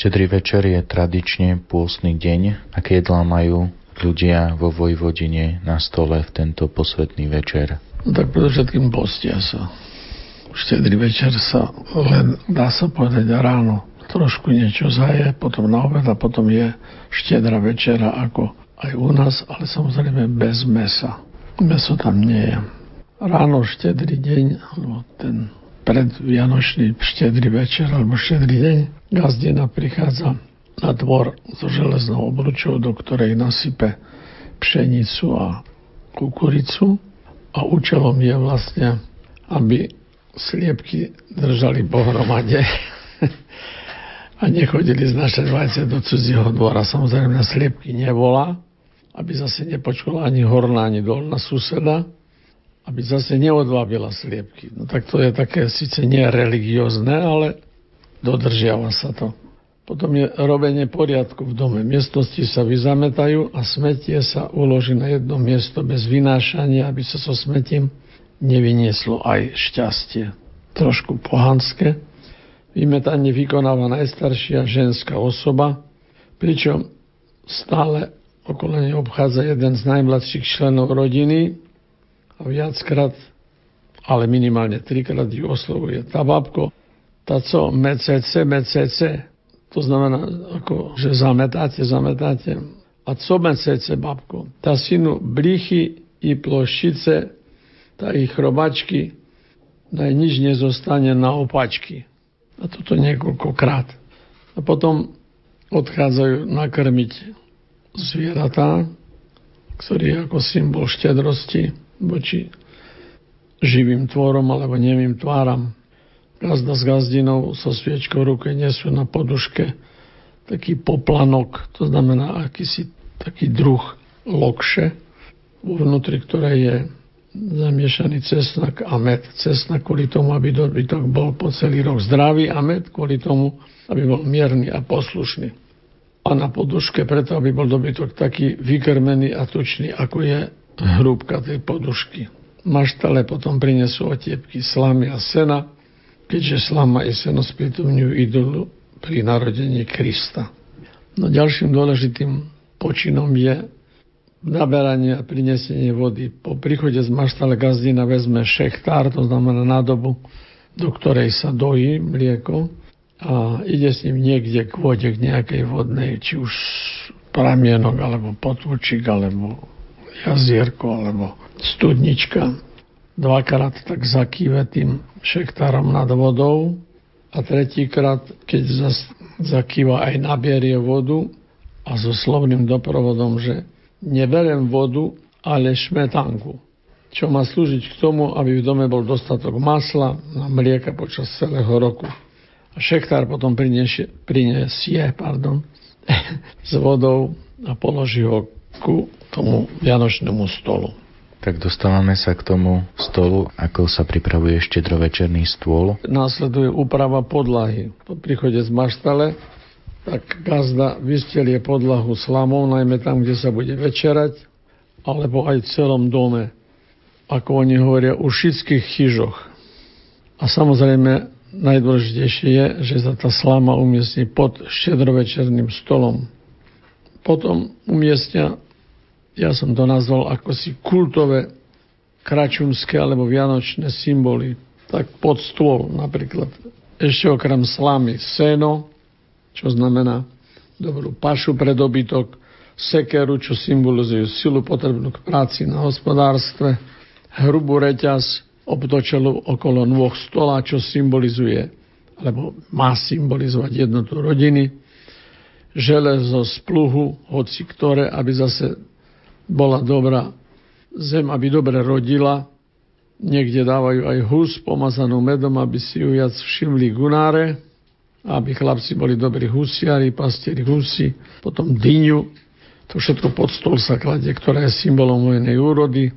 Štedrý 0.06 0.38
večer 0.38 0.62
je 0.62 0.78
tradične 0.86 1.66
pôstny 1.66 2.14
deň, 2.14 2.70
aké 2.78 3.02
jedlá 3.02 3.26
majú 3.26 3.74
ľudia 3.98 4.54
vo 4.54 4.70
Vojvodine 4.70 5.58
na 5.66 5.82
stole 5.82 6.22
v 6.22 6.30
tento 6.30 6.70
posvetný 6.70 7.26
večer? 7.26 7.82
No 8.06 8.14
tak 8.14 8.30
predovšetkým 8.30 8.86
postia 8.94 9.42
sa. 9.42 9.66
Štedrý 10.54 10.94
večer 10.94 11.34
sa 11.42 11.74
len, 11.90 12.38
dá 12.46 12.70
sa 12.70 12.86
povedať, 12.86 13.26
ráno 13.34 13.82
trošku 14.06 14.54
niečo 14.54 14.86
zaje, 14.94 15.34
potom 15.42 15.66
na 15.66 15.82
obed 15.82 16.06
a 16.06 16.14
potom 16.14 16.54
je 16.54 16.70
štedrá 17.10 17.58
večera 17.58 18.14
ako 18.30 18.54
aj 18.78 18.94
u 18.94 19.10
nás, 19.10 19.42
ale 19.50 19.66
samozrejme 19.66 20.30
bez 20.38 20.62
mesa. 20.70 21.18
Meso 21.58 21.98
tam 21.98 22.22
nie 22.22 22.54
je. 22.54 22.58
Ráno 23.26 23.66
štedrý 23.66 24.22
deň, 24.22 24.44
alebo 24.70 25.02
ten 25.18 25.50
predvianočný 25.86 26.98
štedrý 26.98 27.48
večer 27.54 27.86
alebo 27.86 28.18
štedrý 28.18 28.56
deň 28.58 28.78
gazdina 29.14 29.70
prichádza 29.70 30.34
na 30.82 30.90
dvor 30.92 31.38
so 31.54 31.70
železnou 31.70 32.26
obručou, 32.26 32.82
do 32.82 32.90
ktorej 32.90 33.38
nasype 33.38 33.94
pšenicu 34.58 35.26
a 35.38 35.62
kukuricu 36.18 36.98
a 37.54 37.64
účelom 37.64 38.18
je 38.18 38.34
vlastne, 38.34 38.88
aby 39.46 39.88
sliepky 40.36 41.14
držali 41.32 41.86
pohromade 41.86 42.60
a 44.42 44.44
nechodili 44.50 45.06
znašať 45.06 45.46
vajce 45.48 45.80
do 45.88 46.02
cudzieho 46.02 46.50
dvora. 46.52 46.84
Samozrejme 46.84 47.40
sliepky 47.40 47.94
nebola, 47.96 48.58
aby 49.16 49.32
zase 49.32 49.64
nepočula 49.64 50.28
ani 50.28 50.44
horná, 50.44 50.90
ani 50.90 51.00
dolná 51.00 51.40
suseda 51.40 52.04
aby 52.86 53.02
zase 53.02 53.34
neodvábila 53.34 54.14
sliepky. 54.14 54.70
No 54.70 54.86
tak 54.86 55.10
to 55.10 55.18
je 55.18 55.34
také 55.34 55.66
síce 55.66 56.06
nie 56.06 56.22
religiózne, 56.22 57.12
ale 57.18 57.46
dodržiava 58.22 58.94
sa 58.94 59.10
to. 59.10 59.34
Potom 59.86 60.18
je 60.18 60.26
robenie 60.34 60.90
poriadku 60.90 61.46
v 61.46 61.54
dome. 61.54 61.80
Miestnosti 61.86 62.42
sa 62.50 62.66
vyzametajú 62.66 63.54
a 63.54 63.62
smetie 63.62 64.18
sa 64.18 64.50
uloží 64.50 64.98
na 64.98 65.14
jedno 65.14 65.38
miesto 65.38 65.86
bez 65.86 66.10
vynášania, 66.10 66.90
aby 66.90 67.06
sa 67.06 67.22
so 67.22 67.30
smetím 67.34 67.90
nevynieslo 68.42 69.22
aj 69.22 69.54
šťastie. 69.54 70.34
Trošku 70.74 71.22
pohanské. 71.22 72.02
Vymetanie 72.74 73.30
vykonáva 73.30 73.86
najstaršia 73.86 74.66
ženská 74.66 75.16
osoba, 75.16 75.86
pričom 76.42 76.90
stále 77.46 78.10
okolo 78.42 78.82
nej 78.82 78.94
obchádza 78.94 79.54
jeden 79.54 79.74
z 79.78 79.82
najmladších 79.86 80.44
členov 80.44 80.92
rodiny, 80.92 81.65
a 82.36 82.42
viackrát, 82.44 83.14
ale 84.06 84.30
minimálne 84.30 84.78
trikrát 84.84 85.26
ju 85.32 85.50
oslovuje 85.50 86.06
tá 86.06 86.22
babko, 86.22 86.70
tá 87.26 87.42
co, 87.42 87.74
mecece, 87.74 88.46
mecece, 88.46 89.26
to 89.74 89.82
znamená, 89.82 90.30
ako, 90.62 90.94
že 90.94 91.10
zametáte, 91.10 91.82
zametáte. 91.82 92.54
A 93.02 93.10
co 93.18 93.34
mecece, 93.42 93.98
babko? 93.98 94.46
Tá 94.62 94.78
synu 94.78 95.18
blichy 95.18 96.06
i 96.22 96.38
ploščice, 96.38 97.34
tá 97.98 98.14
ich 98.14 98.30
chrobačky, 98.30 99.18
naj 99.90 100.10
nič 100.14 100.38
nezostane 100.38 101.18
na 101.18 101.34
opačky. 101.34 102.06
A 102.62 102.70
toto 102.70 102.94
niekoľkokrát. 102.94 103.90
A 104.56 104.58
potom 104.62 105.12
odchádzajú 105.68 106.46
nakrmiť 106.46 107.12
zvieratá, 107.96 108.86
ktorý 109.76 110.04
je 110.08 110.16
ako 110.30 110.38
symbol 110.40 110.86
štedrosti 110.88 111.85
voči 112.00 112.52
živým 113.64 114.08
tvorom 114.08 114.46
alebo 114.52 114.76
nemým 114.76 115.16
tváram. 115.16 115.72
Gazda 116.36 116.76
s 116.76 116.84
gazdinou 116.84 117.56
so 117.56 117.72
sviečkou 117.72 118.20
ruke 118.20 118.52
nesú 118.52 118.92
na 118.92 119.08
poduške 119.08 119.72
taký 120.46 120.78
poplanok, 120.78 121.74
to 121.74 121.90
znamená 121.90 122.46
akýsi 122.46 122.86
taký 123.18 123.50
druh 123.50 123.82
lokše, 124.28 124.94
vnútri 125.66 126.22
ktorej 126.22 126.56
je 126.56 126.76
zamiešaný 127.36 128.22
cesnak 128.24 128.80
a 128.80 128.96
med. 128.96 129.24
Cesnak 129.36 129.84
kvôli 129.84 130.08
tomu, 130.08 130.32
aby 130.32 130.54
dobytok 130.54 131.04
bol 131.04 131.36
po 131.36 131.52
celý 131.52 131.84
rok 131.84 132.00
zdravý 132.00 132.48
a 132.48 132.62
med 132.64 132.88
kvôli 132.88 133.20
tomu, 133.20 133.58
aby 133.90 134.02
bol 134.08 134.22
mierny 134.24 134.72
a 134.72 134.80
poslušný. 134.80 135.52
A 136.26 136.34
na 136.34 136.50
poduške 136.50 137.06
preto, 137.06 137.38
aby 137.38 137.54
bol 137.54 137.70
dobytok 137.70 138.16
taký 138.16 138.58
vykrmený 138.58 139.36
a 139.36 139.46
tučný, 139.46 139.94
ako 139.94 140.26
je 140.26 140.38
hrúbka 140.80 141.40
tej 141.40 141.62
podušky. 141.64 142.28
Maštale 142.66 143.22
potom 143.22 143.62
prinesú 143.62 144.10
otiepky 144.10 144.60
slamy 144.60 145.06
a 145.08 145.22
sena, 145.22 145.70
keďže 146.26 146.72
slama 146.72 147.06
i 147.06 147.14
seno 147.14 147.40
spýtumňujú 147.40 148.12
idolu 148.18 148.66
pri 148.98 149.22
narodení 149.22 149.86
Krista. 149.86 150.50
No 151.16 151.30
ďalším 151.30 151.70
dôležitým 151.72 152.30
počinom 152.76 153.30
je 153.38 153.70
naberanie 154.44 155.16
a 155.16 155.24
prinesenie 155.24 155.94
vody. 155.94 156.28
Po 156.28 156.58
príchode 156.58 157.00
z 157.00 157.08
maštale 157.08 157.56
gazdina 157.56 158.04
vezme 158.04 158.44
šechtár, 158.44 159.08
to 159.08 159.24
znamená 159.24 159.64
nádobu, 159.64 160.20
do 160.76 160.88
ktorej 160.92 161.32
sa 161.32 161.54
dojí 161.54 161.96
mlieko 162.02 162.68
a 163.16 163.64
ide 163.64 163.96
s 163.96 164.04
ním 164.04 164.20
niekde 164.20 164.68
k 164.68 164.76
vode, 164.76 165.08
k 165.08 165.16
nejakej 165.16 165.62
vodnej, 165.64 166.20
či 166.20 166.36
už 166.36 166.52
pramienok, 167.32 167.96
alebo 167.96 168.36
potvučík, 168.36 169.08
alebo 169.08 169.56
jazierko 170.24 170.86
alebo 171.02 171.36
studnička. 171.76 172.56
Dvakrát 173.16 173.72
tak 173.88 174.04
zakýve 174.04 174.68
tým 174.68 175.00
šektárom 175.24 175.88
nad 175.92 176.08
vodou 176.12 176.76
a 177.32 177.40
tretíkrát, 177.40 178.24
keď 178.44 178.62
zas 178.68 178.96
zakýva 179.40 180.04
aj 180.04 180.14
nabierie 180.20 180.76
vodu 180.76 181.28
a 181.84 181.96
so 182.00 182.12
slovným 182.12 182.64
doprovodom, 182.64 183.36
že 183.40 183.64
neberem 184.00 184.68
vodu, 184.68 185.12
ale 185.44 185.76
šmetanku, 185.76 186.58
čo 187.12 187.30
má 187.30 187.44
slúžiť 187.44 187.82
k 187.92 187.98
tomu, 188.00 188.34
aby 188.34 188.60
v 188.60 188.66
dome 188.66 188.84
bol 188.90 189.04
dostatok 189.04 189.56
masla 189.60 190.16
a 190.16 190.44
mlieka 190.50 190.92
počas 190.96 191.30
celého 191.38 191.70
roku. 191.78 192.08
A 192.76 192.76
šektár 192.76 193.24
potom 193.24 193.56
prinesie, 193.56 194.12
prinesie 194.28 195.00
pardon, 195.16 195.64
s 196.68 196.72
vodou 196.76 197.32
a 197.64 197.72
položí 197.72 198.20
ho 198.20 198.44
ku 198.80 199.10
tomu 199.34 199.68
vianočnému 199.82 200.44
stolu. 200.62 200.92
Tak 201.40 201.62
dostávame 201.62 202.18
sa 202.18 202.34
k 202.34 202.42
tomu 202.42 202.82
stolu, 202.98 203.46
ako 203.54 203.86
sa 203.86 204.02
pripravuje 204.02 204.58
štedrovečerný 204.66 205.46
stôl. 205.46 205.94
Následuje 206.02 206.66
úprava 206.72 207.22
podlahy. 207.22 207.94
Po 208.02 208.18
príchode 208.18 208.58
z 208.58 208.72
maštale 208.72 209.38
tak 210.06 210.22
gazda 210.46 211.02
vystelie 211.02 211.58
podlahu 211.58 212.14
slamou, 212.14 212.62
najmä 212.70 213.02
tam, 213.02 213.26
kde 213.26 213.34
sa 213.34 213.50
bude 213.50 213.74
večerať, 213.74 214.38
alebo 215.02 215.50
aj 215.50 215.66
v 215.66 215.70
celom 215.74 216.06
dome, 216.06 216.54
ako 217.26 217.66
oni 217.66 217.74
hovoria, 217.78 218.14
u 218.14 218.30
všetkých 218.30 218.84
chyžoch. 218.86 219.34
A 220.38 220.46
samozrejme, 220.46 221.26
najdôležitejšie 221.58 222.48
je, 222.50 222.66
že 222.86 222.96
sa 223.02 223.12
tá 223.18 223.34
slama 223.34 223.74
umiestni 223.74 224.30
pod 224.30 224.62
štedrovečerným 224.62 225.70
stolom. 225.82 226.30
Potom 227.26 227.74
umiestnia, 227.90 228.62
ja 229.36 229.52
som 229.52 229.76
to 229.76 229.84
nazval 229.84 230.32
ako 230.32 230.56
si 230.56 230.74
kultové 230.80 231.52
kračunské 232.24 232.96
alebo 232.96 233.28
vianočné 233.28 233.92
symboly, 233.92 234.56
tak 234.88 235.06
pod 235.20 235.38
stôl 235.38 235.92
napríklad. 235.92 236.48
Ešte 236.96 237.28
okrem 237.28 237.62
slamy 237.62 238.16
seno, 238.16 238.88
čo 239.52 239.68
znamená 239.68 240.24
dobrú 240.80 241.12
pašu 241.12 241.52
pre 241.52 241.76
dobytok, 241.76 242.40
sekeru, 242.76 243.40
čo 243.40 243.56
symbolizujú 243.56 244.28
silu 244.28 244.60
potrebnú 244.60 245.08
k 245.08 245.24
práci 245.24 245.64
na 245.64 245.84
hospodárstve, 245.84 246.76
hrubú 247.32 247.80
reťaz 247.80 248.44
obtočenú 248.68 249.46
okolo 249.48 249.88
nôh 249.88 250.12
stola, 250.28 250.60
čo 250.60 250.76
symbolizuje, 250.76 251.72
alebo 252.20 252.56
má 252.68 252.92
symbolizovať 252.92 253.88
jednotu 253.88 254.20
rodiny, 254.20 254.72
železo 255.76 256.44
z 256.44 256.56
pluhu, 256.64 257.16
hoci 257.28 257.64
ktoré, 257.68 258.08
aby 258.08 258.32
zase 258.32 258.76
bola 259.46 259.82
dobrá 259.82 260.34
zem, 260.94 261.30
aby 261.30 261.46
dobre 261.48 261.78
rodila. 261.80 262.46
Niekde 263.16 263.64
dávajú 263.64 264.02
aj 264.04 264.18
hus 264.28 264.50
pomazanú 264.60 265.22
medom, 265.24 265.56
aby 265.56 265.80
si 265.80 266.04
ju 266.04 266.12
viac 266.12 266.36
všimli 266.36 266.92
gunáre 266.92 267.66
aby 268.26 268.58
chlapci 268.58 268.98
boli 268.98 269.14
dobrí 269.14 269.46
husiari, 269.46 270.10
pastieri 270.10 270.66
husi, 270.66 271.14
potom 271.38 271.78
dyňu, 271.78 272.26
to 272.90 272.98
všetko 272.98 273.30
pod 273.34 273.50
stôl 273.54 273.78
sa 273.78 273.98
kladie, 273.98 274.34
ktoré 274.34 274.66
je 274.66 274.82
symbolom 274.86 275.30
vojnej 275.30 275.54
úrody, 275.58 276.10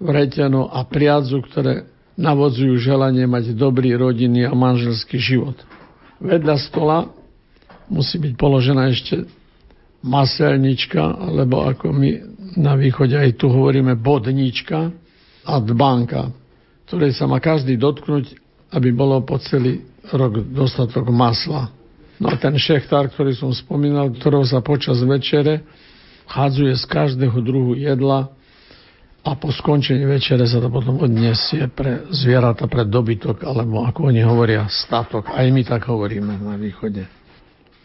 vreťano 0.00 0.72
a 0.72 0.80
priadzu, 0.88 1.44
ktoré 1.44 1.88
navodzujú 2.16 2.76
želanie 2.80 3.28
mať 3.28 3.56
dobrý 3.56 3.96
rodinný 3.96 4.48
a 4.48 4.52
manželský 4.52 5.20
život. 5.20 5.56
Vedľa 6.20 6.56
stola 6.68 7.08
musí 7.88 8.16
byť 8.20 8.32
položená 8.36 8.88
ešte 8.92 9.24
maselnička, 10.04 11.00
alebo 11.00 11.64
ako 11.68 11.92
my 11.92 12.10
na 12.56 12.76
východe 12.76 13.16
aj 13.16 13.40
tu 13.40 13.48
hovoríme 13.48 13.96
bodnička 13.96 14.92
a 15.42 15.54
dbanka, 15.58 16.30
ktorej 16.88 17.16
sa 17.16 17.24
má 17.26 17.40
každý 17.40 17.80
dotknúť, 17.80 18.36
aby 18.72 18.88
bolo 18.92 19.20
po 19.24 19.40
celý 19.40 19.84
rok 20.12 20.40
dostatok 20.52 21.08
masla. 21.12 21.72
No 22.20 22.30
a 22.30 22.38
ten 22.38 22.54
šechtár, 22.54 23.10
ktorý 23.10 23.34
som 23.34 23.50
spomínal, 23.50 24.12
ktorého 24.14 24.46
sa 24.46 24.62
počas 24.62 25.00
večere 25.02 25.64
hádzuje 26.32 26.72
z 26.78 26.84
každého 26.86 27.38
druhu 27.44 27.76
jedla 27.76 28.32
a 29.22 29.30
po 29.38 29.54
skončení 29.54 30.02
večere 30.02 30.42
sa 30.48 30.58
to 30.58 30.66
potom 30.66 30.98
odniesie 30.98 31.70
pre 31.70 32.10
zvieratá, 32.10 32.66
pre 32.66 32.82
dobytok, 32.82 33.46
alebo 33.46 33.86
ako 33.86 34.10
oni 34.10 34.22
hovoria, 34.26 34.66
statok. 34.66 35.30
Aj 35.30 35.46
my 35.46 35.62
tak 35.62 35.86
hovoríme 35.86 36.42
na 36.42 36.58
východe. 36.58 37.06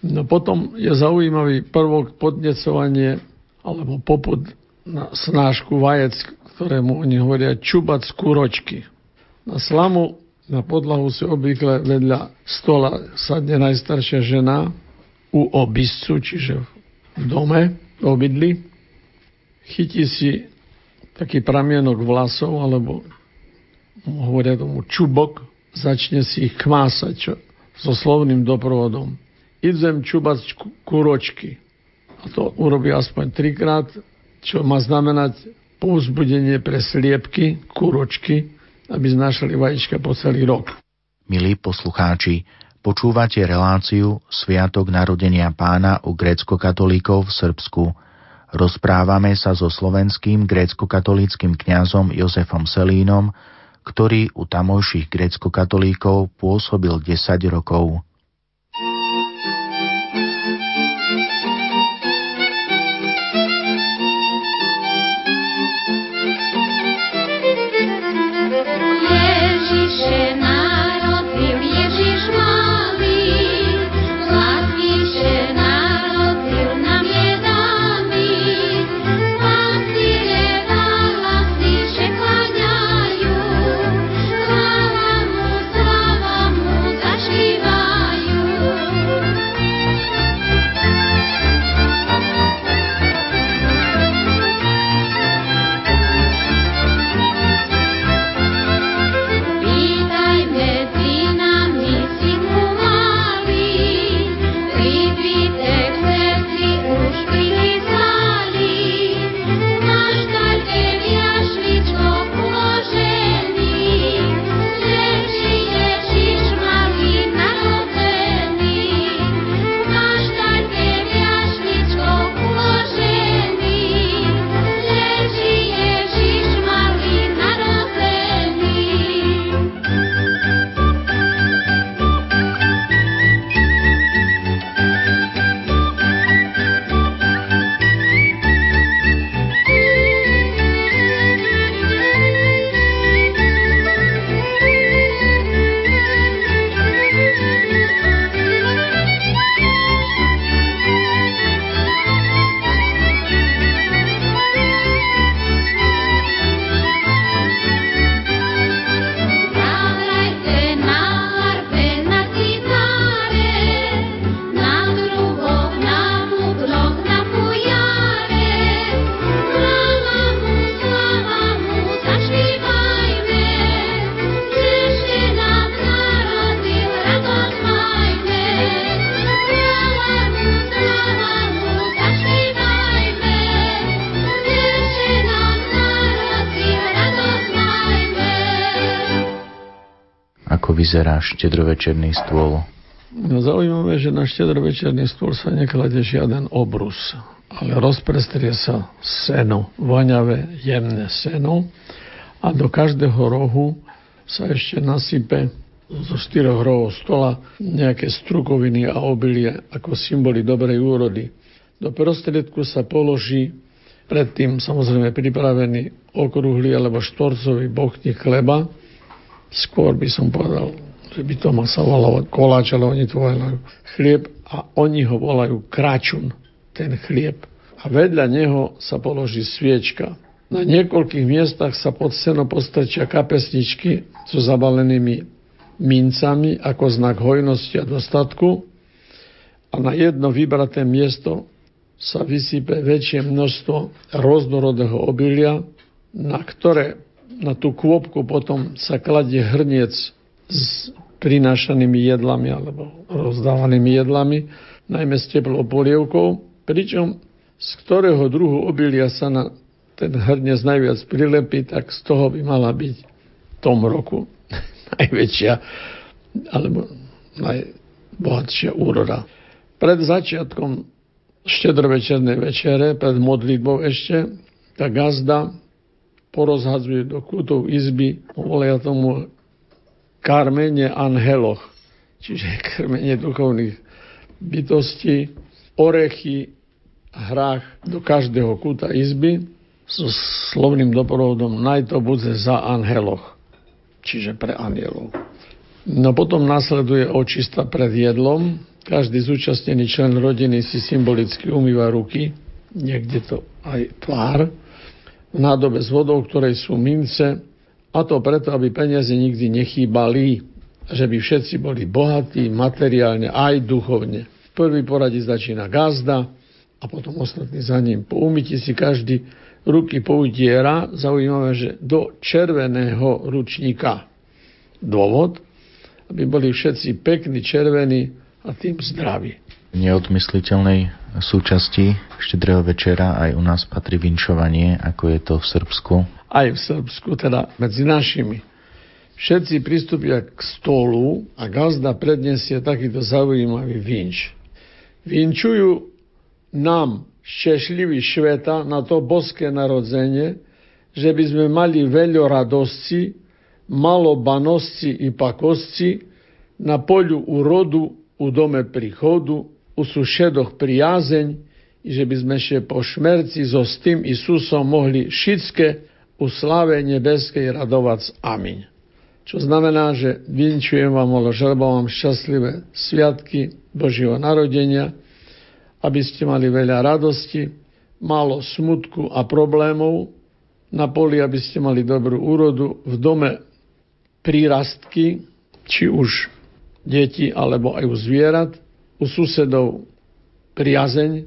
No 0.02 0.26
potom 0.26 0.74
je 0.78 0.90
zaujímavý 0.90 1.70
prvok 1.70 2.18
podnecovanie 2.18 3.22
alebo 3.68 4.00
poput 4.00 4.48
na 4.88 5.12
snášku 5.12 5.84
vajec, 5.84 6.16
ktorému 6.56 7.04
oni 7.04 7.20
hovoria 7.20 7.60
čubac 7.60 8.08
kuročky. 8.16 8.88
Na 9.44 9.60
slamu 9.60 10.16
na 10.48 10.64
podlahu 10.64 11.12
si 11.12 11.28
obvykle 11.28 11.84
vedľa 11.84 12.32
stola 12.48 13.12
sadne 13.20 13.60
najstaršia 13.60 14.24
žena 14.24 14.72
u 15.36 15.44
obiscu, 15.52 16.24
čiže 16.24 16.64
v 17.20 17.24
dome, 17.28 17.76
v 18.00 18.06
obydli. 18.08 18.50
Chytí 19.68 20.08
si 20.08 20.48
taký 21.20 21.44
pramienok 21.44 22.00
vlasov, 22.00 22.64
alebo 22.64 23.04
hovoria 24.08 24.56
tomu 24.56 24.88
čubok, 24.88 25.44
začne 25.76 26.24
si 26.24 26.48
ich 26.48 26.56
kmásať 26.56 27.14
čo, 27.20 27.34
so 27.76 27.92
slovným 27.92 28.48
doprovodom. 28.48 29.20
Idem 29.60 30.00
čubať 30.00 30.56
kuročky. 30.88 31.60
To 32.34 32.54
urobí 32.58 32.90
aspoň 32.90 33.26
trikrát, 33.30 33.88
čo 34.42 34.66
má 34.66 34.82
znamenať 34.82 35.38
povzbudenie 35.78 36.58
pre 36.62 36.82
sliepky, 36.82 37.62
kuročky, 37.70 38.58
aby 38.90 39.06
znášali 39.14 39.54
vajíčka 39.54 40.02
po 40.02 40.18
celý 40.18 40.48
rok. 40.48 40.74
Milí 41.28 41.60
poslucháči, 41.60 42.48
počúvate 42.80 43.44
reláciu 43.44 44.24
Sviatok 44.32 44.90
narodenia 44.90 45.52
pána 45.52 46.00
u 46.08 46.16
grécko-katolíkov 46.16 47.28
v 47.28 47.32
Srbsku. 47.36 47.84
Rozprávame 48.56 49.36
sa 49.36 49.52
so 49.52 49.68
slovenským 49.68 50.48
grécko-katolíckým 50.48 51.60
kňazom 51.60 52.16
Jozefom 52.16 52.64
Selínom, 52.64 53.36
ktorý 53.84 54.32
u 54.36 54.48
tamojších 54.48 55.12
grécko-katolíkov 55.12 56.32
pôsobil 56.40 56.96
10 57.04 57.12
rokov. 57.52 58.07
Vyzerá 190.88 191.20
štedrovečerný 191.20 192.16
stôl? 192.16 192.64
No 193.12 193.44
zaujímavé, 193.44 194.00
že 194.00 194.08
na 194.08 194.24
štedrovečerný 194.24 195.04
stôl 195.12 195.36
sa 195.36 195.52
nekladie 195.52 196.00
žiaden 196.00 196.48
obrus, 196.48 196.96
ale 197.52 197.76
rozprestrie 197.76 198.56
sa 198.56 198.88
seno, 199.04 199.76
voňavé, 199.76 200.64
jemné 200.64 201.12
seno 201.12 201.68
a 202.40 202.56
do 202.56 202.72
každého 202.72 203.20
rohu 203.20 203.76
sa 204.24 204.48
ešte 204.48 204.80
nasype 204.80 205.52
zo 205.92 206.16
štyroch 206.16 206.64
rohov 206.64 206.96
stola 207.04 207.36
nejaké 207.60 208.08
strukoviny 208.08 208.88
a 208.88 208.96
obilie 209.04 209.68
ako 209.68 209.92
symboly 209.92 210.40
dobrej 210.40 210.80
úrody. 210.80 211.36
Do 211.84 211.92
prostriedku 211.92 212.64
sa 212.64 212.88
položí 212.88 213.52
predtým 214.08 214.64
samozrejme 214.64 215.12
pripravený 215.12 216.16
okrúhly 216.16 216.72
alebo 216.72 217.04
štvorcový 217.04 217.68
bochník 217.76 218.24
chleba. 218.24 218.72
Skôr 219.58 219.98
by 219.98 220.06
som 220.06 220.30
povedal 220.30 220.88
že 221.18 221.26
by 221.26 221.36
to 221.42 221.50
sa 221.66 221.82
volalo 221.82 222.22
koláč, 222.30 222.78
ale 222.78 222.94
oni 222.94 223.10
to 223.10 223.18
volajú 223.18 223.58
chlieb 223.98 224.30
a 224.46 224.70
oni 224.78 225.02
ho 225.02 225.18
volajú 225.18 225.66
kračun, 225.66 226.30
ten 226.78 226.94
chlieb. 227.10 227.42
A 227.82 227.90
vedľa 227.90 228.30
neho 228.30 228.78
sa 228.78 229.02
položí 229.02 229.42
sviečka. 229.42 230.14
Na 230.54 230.62
niekoľkých 230.62 231.26
miestach 231.26 231.74
sa 231.74 231.90
pod 231.90 232.14
seno 232.14 232.46
postrčia 232.46 233.10
kapesničky 233.10 234.06
so 234.30 234.38
zabalenými 234.38 235.26
mincami 235.82 236.62
ako 236.62 236.86
znak 236.94 237.18
hojnosti 237.18 237.82
a 237.82 237.90
dostatku 237.90 238.62
a 239.74 239.76
na 239.82 239.98
jedno 239.98 240.30
vybraté 240.30 240.86
miesto 240.86 241.50
sa 241.98 242.22
vysype 242.22 242.78
väčšie 242.86 243.26
množstvo 243.26 243.78
rôznorodého 244.22 245.02
obilia, 245.02 245.66
na 246.14 246.46
ktoré 246.46 247.07
na 247.38 247.54
tú 247.54 247.74
kôpku 247.74 248.26
potom 248.26 248.74
sa 248.78 248.98
kladie 248.98 249.42
hrniec 249.42 249.94
s 250.48 250.90
prinášanými 251.18 252.10
jedlami 252.14 252.50
alebo 252.54 253.06
rozdávanými 253.10 253.92
jedlami, 253.98 254.38
najmä 254.90 255.16
s 255.18 255.30
teplou 255.30 255.66
polievkou, 255.66 256.42
pričom 256.66 257.22
z 257.58 257.70
ktorého 257.86 258.30
druhu 258.30 258.70
obilia 258.70 259.10
sa 259.10 259.34
na 259.34 259.50
ten 259.98 260.14
hrnec 260.14 260.62
najviac 260.62 261.02
prilepí, 261.10 261.66
tak 261.66 261.90
z 261.90 262.06
toho 262.06 262.30
by 262.30 262.46
mala 262.46 262.70
byť 262.70 262.96
v 263.02 263.58
tom 263.58 263.82
roku 263.82 264.30
najväčšia 265.02 265.54
alebo 266.54 266.86
najbohatšia 267.42 268.78
úroda. 268.78 269.26
Pred 269.82 270.06
začiatkom 270.06 270.86
štedrovečernej 271.48 272.38
večere, 272.38 272.94
pred 272.94 273.18
modlitbou 273.18 273.82
ešte, 273.82 274.38
tá 274.78 274.86
gazda 274.94 275.50
porozhadzuje 276.32 277.08
do 277.08 277.24
kútov 277.24 277.68
izby, 277.72 278.22
volia 278.36 278.78
tomu 278.78 279.32
karmene 280.22 280.92
anheloch, 280.92 281.62
čiže 282.22 282.48
krmenie 282.76 283.16
duchovných 283.18 283.76
bytostí, 284.38 285.34
orechy, 285.78 286.54
hrách 287.18 287.66
do 287.86 287.98
každého 287.98 288.62
kúta 288.62 288.94
izby 288.94 289.50
so 289.88 290.06
slovným 290.54 290.92
doprovodom 290.92 291.64
naj 291.64 291.90
to 291.90 291.98
bude 292.04 292.28
za 292.38 292.62
anheloch, 292.62 293.40
čiže 294.04 294.36
pre 294.36 294.54
anielov. 294.54 295.16
No 295.88 296.12
potom 296.12 296.44
nasleduje 296.44 297.08
očista 297.08 297.64
pred 297.64 297.96
jedlom. 297.96 298.60
Každý 298.84 299.24
zúčastnený 299.24 299.88
člen 299.88 300.20
rodiny 300.20 300.60
si 300.60 300.84
symbolicky 300.84 301.48
umýva 301.48 301.88
ruky, 301.88 302.36
niekde 302.76 303.24
to 303.24 303.38
aj 303.64 303.96
tvár, 304.04 304.52
nádobe 305.34 305.84
s 305.84 305.90
vodou, 305.92 306.24
ktorej 306.24 306.56
sú 306.60 306.80
mince, 306.80 307.44
a 307.92 308.00
to 308.04 308.20
preto, 308.22 308.54
aby 308.54 308.70
peniaze 308.70 309.10
nikdy 309.10 309.50
nechýbali, 309.64 310.44
že 310.88 311.06
by 311.08 311.18
všetci 311.18 311.56
boli 311.58 311.90
bohatí 311.90 312.48
materiálne 312.48 313.32
aj 313.32 313.64
duchovne. 313.66 314.28
V 314.28 314.50
prvý 314.54 314.86
poradí 314.86 315.20
začína 315.20 315.68
gazda 315.68 316.30
a 316.78 316.86
potom 316.86 317.18
ostatní 317.18 317.60
za 317.60 317.80
ním. 317.82 318.06
Po 318.06 318.22
umyti 318.22 318.62
si 318.62 318.78
každý 318.78 319.26
ruky 319.68 320.00
poutiera, 320.00 320.88
zaujímavé, 320.96 321.52
že 321.58 321.70
do 321.82 322.16
červeného 322.24 323.28
ručníka. 323.28 324.08
Dôvod, 324.80 325.42
aby 326.08 326.24
boli 326.24 326.54
všetci 326.54 327.04
pekní, 327.04 327.44
červení 327.44 328.16
a 328.46 328.54
tým 328.56 328.80
zdraví. 328.80 329.36
Neodmysliteľnej 329.78 330.90
súčasti 331.22 331.94
štedrého 332.18 332.66
večera 332.66 333.22
aj 333.22 333.30
u 333.38 333.42
nás 333.46 333.62
patrí 333.70 334.02
vinčovanie, 334.02 334.76
ako 334.82 335.04
je 335.14 335.20
to 335.22 335.36
v 335.38 335.46
Srbsku 335.46 335.96
aj 336.28 336.48
v 336.54 336.60
Srbsku, 336.60 337.10
teda 337.16 337.52
medzi 337.56 337.88
našimi. 337.88 338.44
Všetci 339.18 339.66
pristúpia 339.66 340.22
k 340.22 340.38
stolu 340.60 341.26
a 341.34 341.50
gazda 341.50 341.96
predniesie 341.98 342.62
takýto 342.62 343.02
zaujímavý 343.02 343.82
vinč. 343.82 344.30
Vinčujú 345.08 345.90
nám 346.54 347.08
šťastlivý 347.26 347.98
šveta 348.04 348.62
na 348.62 348.86
to 348.86 349.02
boské 349.02 349.50
narodzenie, 349.50 350.38
že 350.94 351.10
by 351.10 351.24
sme 351.34 351.46
mali 351.50 351.88
veľo 351.90 352.30
radosti, 352.30 353.18
malo 353.72 354.14
banosti 354.22 354.94
i 354.94 355.10
pakosti, 355.10 356.06
na 356.62 356.82
poľu 356.82 357.26
urodu, 357.26 357.84
u 358.18 358.34
dome 358.34 358.66
prichodu, 358.66 359.46
u 359.78 359.86
sušedoch 359.86 360.58
priazeň, 360.58 361.28
i 361.86 361.90
že 361.94 362.04
by 362.04 362.16
sme 362.20 362.34
ešte 362.42 362.58
po 362.66 362.82
šmerci 362.82 363.46
so 363.48 363.62
s 363.62 363.78
tým 363.80 364.02
Isusom 364.04 364.66
mohli 364.66 365.08
všetké 365.08 365.68
u 366.18 366.26
sláve 366.28 366.82
nebeskej 366.82 367.54
radovac. 367.54 368.02
Amin. 368.26 368.66
Čo 369.24 369.44
znamená, 369.44 369.94
že 369.94 370.24
vinčujem 370.26 370.90
vám, 370.90 371.12
ale 371.14 371.36
želbám 371.36 371.84
vám 371.84 371.90
šťastlivé 371.92 372.52
sviatky 372.74 373.60
Božieho 373.72 374.18
narodenia, 374.18 374.98
aby 375.84 376.02
ste 376.02 376.26
mali 376.26 376.50
veľa 376.50 376.82
radosti, 376.82 377.54
málo 378.02 378.42
smutku 378.42 379.14
a 379.14 379.24
problémov, 379.24 380.18
na 380.68 380.92
poli, 380.92 381.24
aby 381.24 381.40
ste 381.40 381.64
mali 381.64 381.88
dobrú 381.88 382.20
úrodu, 382.20 382.84
v 382.84 382.96
dome 383.00 383.40
prírastky, 384.20 385.24
či 385.64 385.88
už 385.88 386.28
deti 386.84 387.32
alebo 387.32 387.76
aj 387.76 387.84
u 387.88 387.96
zvierat, 387.96 388.52
u 388.98 389.06
susedov 389.06 389.86
priazeň 390.58 391.26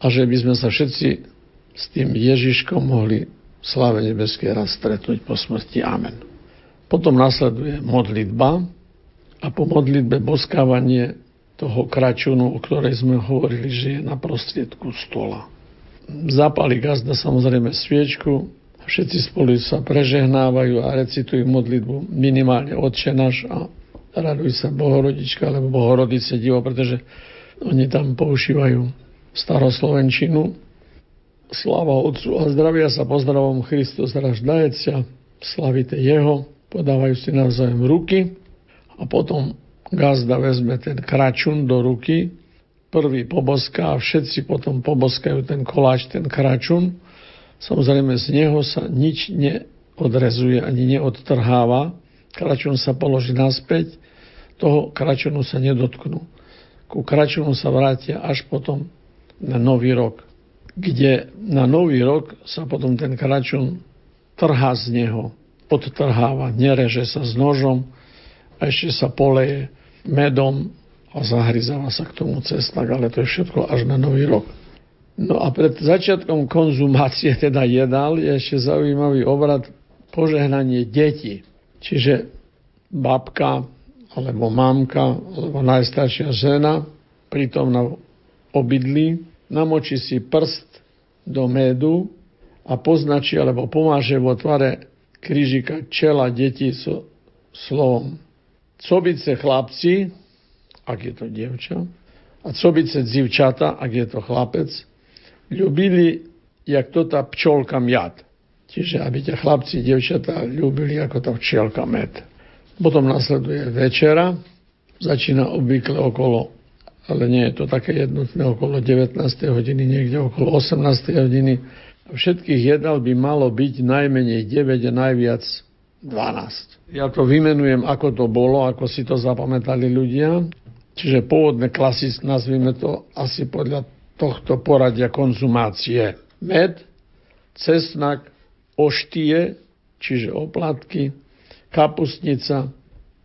a 0.00 0.04
že 0.06 0.22
by 0.24 0.36
sme 0.40 0.54
sa 0.54 0.70
všetci 0.70 1.08
s 1.74 1.84
tým 1.94 2.14
Ježiškom 2.14 2.80
mohli 2.80 3.26
sláve 3.60 4.00
nebeskej 4.00 4.56
raz 4.56 4.74
stretnúť 4.78 5.22
po 5.26 5.36
smrti. 5.36 5.84
Amen. 5.84 6.16
Potom 6.90 7.14
nasleduje 7.14 7.78
modlitba 7.82 8.64
a 9.40 9.46
po 9.52 9.68
modlitbe 9.68 10.18
boskávanie 10.22 11.20
toho 11.60 11.86
kračunu, 11.86 12.56
o 12.56 12.58
ktorej 12.58 13.04
sme 13.04 13.20
hovorili, 13.20 13.68
že 13.68 13.88
je 13.96 14.00
na 14.00 14.16
prostriedku 14.16 14.90
stola. 15.06 15.46
Zapali 16.08 16.80
gazda 16.80 17.12
samozrejme 17.12 17.70
sviečku, 17.70 18.48
všetci 18.88 19.30
spolu 19.30 19.54
sa 19.60 19.78
prežehnávajú 19.84 20.82
a 20.82 20.98
recitujú 20.98 21.46
modlitbu 21.46 22.10
minimálne 22.10 22.74
Otče 22.74 23.14
a 23.46 23.70
raduj 24.14 24.50
sa 24.58 24.68
Bohorodička 24.70 25.46
alebo 25.46 25.70
Bohorodice 25.70 26.38
divo, 26.38 26.62
pretože 26.64 27.02
oni 27.60 27.86
tam 27.86 28.16
používajú 28.16 28.88
staroslovenčinu 29.36 30.70
Sláva 31.50 31.98
Otcu 32.06 32.38
a 32.38 32.46
zdravia 32.54 32.86
sa 32.86 33.02
pozdravom 33.02 33.66
Christus 33.66 34.14
raždajecia, 34.14 35.02
slavite 35.42 35.98
Jeho, 35.98 36.46
podávajú 36.70 37.14
si 37.18 37.34
navzájom 37.34 37.82
ruky 37.90 38.38
a 38.94 39.02
potom 39.02 39.58
gazda 39.90 40.38
vezme 40.38 40.78
ten 40.78 40.94
kračun 41.02 41.66
do 41.66 41.82
ruky, 41.82 42.30
prvý 42.94 43.26
poboská 43.26 43.98
a 43.98 44.02
všetci 44.02 44.46
potom 44.46 44.78
poboskajú 44.78 45.42
ten 45.42 45.66
koláč, 45.66 46.06
ten 46.06 46.22
kračun. 46.26 46.98
Samozrejme 47.58 48.14
z 48.14 48.26
neho 48.30 48.62
sa 48.62 48.86
nič 48.86 49.34
neodrezuje 49.34 50.62
ani 50.62 50.96
neodtrháva. 50.96 51.98
Kračun 52.30 52.78
sa 52.78 52.94
položí 52.94 53.34
naspäť, 53.34 53.98
toho 54.60 54.92
kračunu 54.92 55.40
sa 55.40 55.56
nedotknú. 55.56 56.20
Ku 56.86 57.00
kračunu 57.00 57.56
sa 57.56 57.72
vrátia 57.72 58.20
až 58.20 58.44
potom 58.46 58.86
na 59.40 59.56
nový 59.56 59.96
rok 59.96 60.30
kde 60.80 61.28
na 61.36 61.66
nový 61.66 62.02
rok 62.02 62.34
sa 62.46 62.66
potom 62.66 62.94
ten 62.94 63.18
kračun 63.18 63.82
trhá 64.38 64.72
z 64.72 64.94
neho, 64.94 65.34
odtrháva, 65.70 66.50
nereže 66.54 67.06
sa 67.06 67.22
s 67.22 67.36
nožom 67.36 67.86
a 68.56 68.72
ešte 68.72 69.04
sa 69.04 69.08
poleje 69.12 69.68
medom 70.02 70.72
a 71.12 71.20
zahryzáva 71.26 71.90
sa 71.90 72.06
k 72.06 72.16
tomu 72.16 72.40
cestak, 72.40 72.86
ale 72.88 73.10
to 73.12 73.22
je 73.22 73.28
všetko 73.28 73.68
až 73.68 73.84
na 73.84 73.98
nový 74.00 74.24
rok. 74.24 74.46
No 75.20 75.36
a 75.42 75.52
pred 75.52 75.76
začiatkom 75.76 76.48
konzumácie, 76.48 77.36
teda 77.36 77.66
jedál, 77.68 78.16
je 78.16 78.30
ešte 78.40 78.56
zaujímavý 78.72 79.26
obrad 79.28 79.68
požehnanie 80.16 80.88
detí. 80.88 81.44
Čiže 81.84 82.32
babka, 82.88 83.68
alebo 84.14 84.50
mamka, 84.50 85.16
alebo 85.16 85.62
najstaršia 85.62 86.34
žena, 86.34 86.82
pritom 87.30 87.70
na 87.70 87.94
obydlí, 88.50 89.22
namočí 89.46 89.98
si 89.98 90.18
prst 90.18 90.66
do 91.22 91.46
medu 91.46 92.10
a 92.66 92.74
poznačí 92.74 93.38
alebo 93.38 93.70
pomáže 93.70 94.18
vo 94.18 94.34
tvare 94.34 94.90
krížika 95.22 95.86
čela 95.92 96.30
detí 96.32 96.74
so 96.74 97.06
slovom 97.54 98.18
cobice 98.80 99.36
chlapci, 99.36 100.10
ak 100.88 100.98
je 100.98 101.12
to 101.14 101.26
dievča, 101.28 101.78
a 102.40 102.48
cobice 102.56 103.04
dzivčata, 103.04 103.76
ak 103.76 103.90
je 103.92 104.06
to 104.08 104.18
chlapec, 104.24 104.70
ľubili, 105.52 106.24
jak 106.64 106.88
to 106.88 107.04
tá 107.04 107.20
pčolka 107.26 107.76
mjad. 107.76 108.24
Čiže 108.70 109.02
aby 109.02 109.18
ťa 109.26 109.36
chlapci, 109.42 109.82
dievčatá 109.82 110.46
ľúbili 110.46 110.96
ako 111.02 111.18
tá 111.20 111.30
včielka 111.34 111.84
med. 111.84 112.22
Potom 112.80 113.12
nasleduje 113.12 113.68
večera, 113.76 114.32
začína 115.04 115.52
obvykle 115.52 116.00
okolo, 116.00 116.48
ale 117.12 117.28
nie 117.28 117.44
je 117.52 117.60
to 117.60 117.64
také 117.68 117.92
jednotné, 117.92 118.40
okolo 118.40 118.80
19. 118.80 119.20
hodiny, 119.52 119.84
niekde 119.84 120.16
okolo 120.16 120.56
18. 120.56 120.80
hodiny. 121.12 121.60
Všetkých 122.08 122.80
jedal 122.80 123.04
by 123.04 123.12
malo 123.12 123.52
byť 123.52 123.84
najmenej 123.84 124.48
9 124.48 124.80
a 124.88 124.92
najviac 124.96 125.44
12. 126.00 126.96
Ja 126.96 127.12
to 127.12 127.28
vymenujem, 127.28 127.84
ako 127.84 128.16
to 128.16 128.24
bolo, 128.32 128.64
ako 128.64 128.88
si 128.88 129.04
to 129.04 129.20
zapamätali 129.20 129.92
ľudia. 129.92 130.48
Čiže 130.96 131.28
pôvodné 131.28 131.68
klasy, 131.68 132.08
nazvime 132.24 132.72
to 132.74 133.08
asi 133.12 133.44
podľa 133.44 133.84
tohto 134.16 134.60
poradia 134.60 135.12
konzumácie. 135.12 136.16
Med, 136.40 136.80
cesnak, 137.52 138.24
oštie, 138.80 139.60
čiže 140.00 140.32
oplatky, 140.32 141.12
kapustnica, 141.70 142.68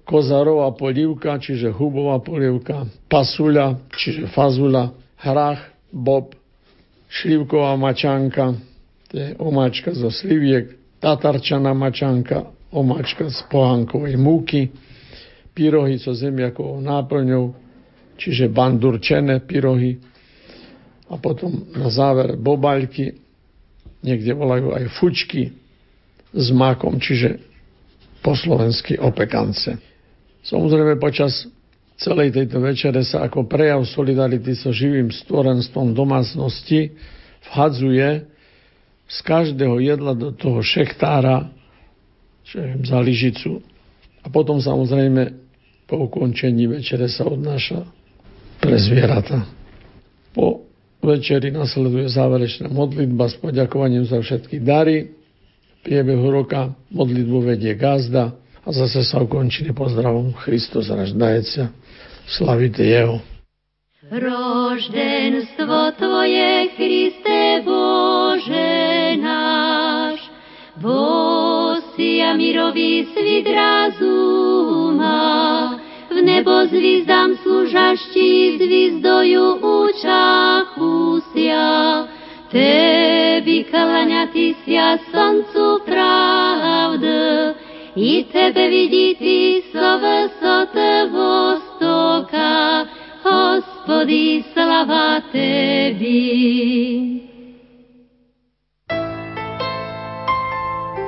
kozarová 0.05 0.71
polivka, 0.77 1.41
čiže 1.41 1.73
hubová 1.73 2.21
polivka, 2.21 2.85
pasuľa, 3.09 3.81
čiže 3.97 4.29
fazula, 4.31 4.93
hrach, 5.17 5.73
bob, 5.89 6.37
šlivková 7.09 7.73
mačanka, 7.73 8.53
to 9.09 9.17
je 9.17 9.27
omáčka 9.41 9.93
zo 9.97 10.13
sliviek, 10.13 10.77
tatarčaná 11.01 11.73
mačanka, 11.73 12.53
omáčka 12.69 13.29
z 13.33 13.39
pohánkovej 13.49 14.15
múky, 14.17 14.69
pyrohy 15.55 15.97
so 15.97 16.13
zemiakovou 16.13 16.83
náplňou, 16.83 17.55
čiže 18.19 18.51
bandurčené 18.51 19.41
pyrohy. 19.41 19.97
A 21.09 21.17
potom 21.17 21.69
na 21.73 21.87
záver 21.89 22.35
bobaľky, 22.35 23.15
niekde 24.03 24.37
volajú 24.37 24.75
aj 24.75 24.85
fučky 24.99 25.53
s 26.35 26.47
makom, 26.51 26.99
čiže 26.99 27.54
po 28.25 28.33
slovensky 28.33 28.97
opekance. 28.97 29.77
Samozrejme 30.41 30.97
počas 30.97 31.45
celej 32.01 32.33
tejto 32.33 32.57
večere 32.57 33.05
sa 33.05 33.21
ako 33.21 33.45
prejav 33.45 33.85
solidarity 33.85 34.57
so 34.57 34.73
živým 34.73 35.13
stvorenstvom 35.13 35.93
domácnosti 35.93 36.97
vhadzuje 37.53 38.25
z 39.05 39.17
každého 39.21 39.77
jedla 39.77 40.17
do 40.17 40.33
toho 40.33 40.65
šechtára, 40.65 41.53
čo 42.49 42.57
je 42.57 42.69
za 42.89 42.97
lyžicu. 42.97 43.61
A 44.25 44.33
potom 44.33 44.57
samozrejme 44.57 45.37
po 45.85 46.09
ukončení 46.09 46.65
večere 46.65 47.05
sa 47.05 47.29
odnáša 47.29 47.85
pre 48.57 48.81
zvieratá. 48.81 49.45
Po 50.33 50.65
večeri 51.05 51.53
nasleduje 51.53 52.09
záverečná 52.09 52.73
modlitba 52.73 53.29
s 53.29 53.37
poďakovaním 53.37 54.09
za 54.09 54.17
všetky 54.17 54.65
dary. 54.65 55.13
Priebehu 55.85 56.33
roka 56.33 56.73
modlitbu 56.89 57.45
vedie 57.45 57.77
gazda 57.77 58.33
a 58.65 58.69
zase 58.73 59.05
sa 59.05 59.21
ukončí 59.21 59.69
pozdravom 59.69 60.33
Christus 60.41 60.89
raždajca. 60.89 61.69
Slavite 62.25 62.81
Jeho. 62.81 63.21
Roždenstvo 64.09 65.93
Tvoje, 66.01 66.73
Kriste 66.73 67.61
Bože 67.61 69.13
náš, 69.21 70.17
Bosia 70.81 72.33
mirový 72.33 73.05
svit 73.13 73.45
razuma, 73.45 75.21
v 76.09 76.17
nebo 76.21 76.65
zvizdám 76.65 77.37
služaští 77.45 78.57
zvizdoju 78.57 79.45
učachusia. 79.61 81.65
Tebi 82.55 83.67
klaňatý 83.67 84.55
sia 84.63 84.95
slncu 85.11 85.83
pravd, 85.83 87.03
i 87.99 88.23
tebe 88.31 88.71
vidíti 88.71 89.59
so 89.75 89.99
vysot 89.99 90.71
vostoka, 91.11 92.87
hospody 93.27 94.47
slava 94.55 95.19
tebi. 95.35 96.23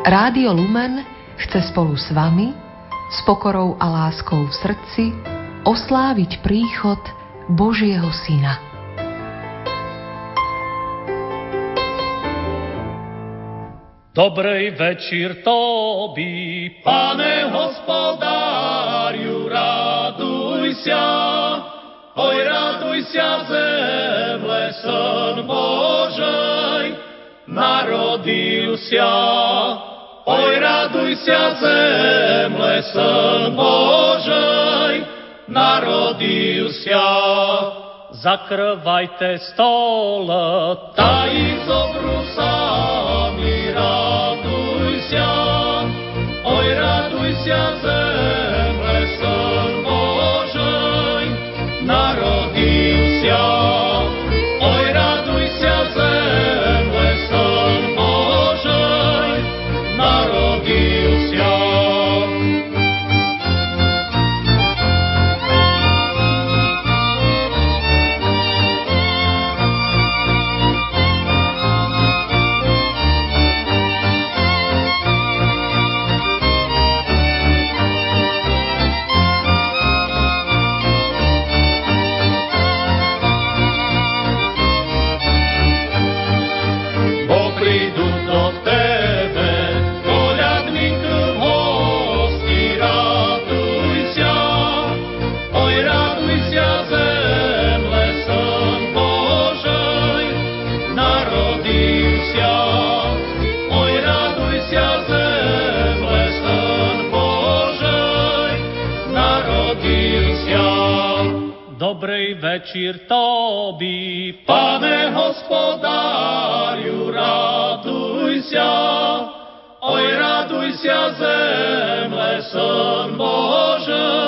Rádio 0.04 0.52
Lumen 0.52 1.00
chce 1.40 1.64
spolu 1.72 1.96
s 1.96 2.12
vami 2.12 2.52
s 3.08 3.24
pokorou 3.24 3.80
a 3.80 3.88
láskou 3.88 4.44
v 4.44 4.52
srdci 4.52 5.04
osláviť 5.64 6.44
príchod 6.44 7.00
Božieho 7.48 8.12
Syna. 8.28 8.77
Dobrej 14.18 14.74
večír 14.74 15.46
Tobi, 15.46 16.74
pane 16.82 17.54
hospodáriu, 17.54 19.46
raduj 19.46 20.74
sa, 20.82 21.06
oj 22.18 22.38
raduj 22.42 23.06
sa 23.14 23.46
zemle, 23.46 24.74
syn 24.82 25.46
Božej, 25.46 26.98
narodil 27.46 28.74
sa. 28.90 29.14
Oj, 30.26 30.66
raduj 30.66 31.14
sa 31.22 31.54
zemle, 31.62 32.74
syn 32.90 33.54
Božej, 33.54 35.06
narodil 35.46 36.74
sa. 36.74 37.06
Zakrvajte 38.18 39.38
stole, 39.54 40.74
tají 40.98 41.54
z 41.62 41.68
obrusami, 41.70 43.07
raduj 43.78 44.98
sa. 45.10 45.30
Oj, 46.44 46.68
raduj 46.82 47.32
večír 112.78 113.10
Tobi. 113.10 114.38
Pane 114.46 115.10
hospodáriu, 115.10 117.10
raduj 117.10 118.54
sa, 118.54 118.70
oj 119.82 120.06
raduj 120.14 120.78
sa 120.78 121.10
zemle, 121.18 122.38
syn 122.54 123.18
Božej, 123.18 124.27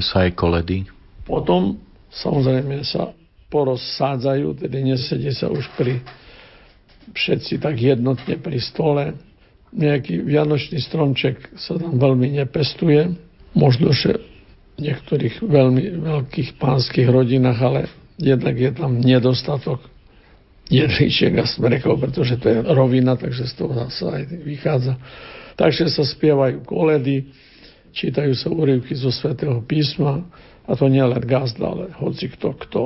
Spievajú 0.00 0.16
sa 0.16 0.24
aj 0.24 0.32
koledy? 0.32 0.88
Potom 1.28 1.76
samozrejme 2.08 2.80
sa 2.88 3.12
porozsádzajú, 3.52 4.64
tedy 4.64 4.80
nesedie 4.80 5.28
sa 5.36 5.52
už 5.52 5.68
pri 5.76 6.00
všetci 7.12 7.60
tak 7.60 7.76
jednotne 7.76 8.40
pri 8.40 8.58
stole. 8.64 9.12
Nejaký 9.76 10.24
vianočný 10.24 10.80
stromček 10.80 11.52
sa 11.60 11.76
tam 11.76 12.00
veľmi 12.00 12.32
nepestuje. 12.40 13.12
Možno, 13.52 13.92
že 13.92 14.24
v 14.80 14.88
niektorých 14.88 15.44
veľmi 15.44 15.84
veľkých 16.00 16.56
pánskych 16.56 17.12
rodinách, 17.12 17.60
ale 17.60 17.80
jednak 18.16 18.56
je 18.56 18.72
tam 18.72 19.04
nedostatok 19.04 19.84
jedličiek 20.72 21.36
a 21.36 21.44
smrekov, 21.44 22.00
pretože 22.00 22.40
to 22.40 22.48
je 22.48 22.58
rovina, 22.72 23.20
takže 23.20 23.52
z 23.52 23.54
toho 23.58 23.92
sa 23.92 24.16
aj 24.16 24.22
vychádza. 24.48 24.96
Takže 25.60 25.92
sa 25.92 26.08
spievajú 26.08 26.64
koledy, 26.64 27.28
čítajú 27.90 28.32
sa 28.34 28.48
úryvky 28.50 28.94
zo 28.94 29.10
svätého 29.10 29.58
písma 29.62 30.22
a 30.66 30.72
to 30.78 30.86
nie 30.86 31.02
len 31.02 31.22
gazda, 31.22 31.66
ale 31.66 31.84
hoci 31.98 32.30
kto, 32.30 32.54
kto 32.54 32.80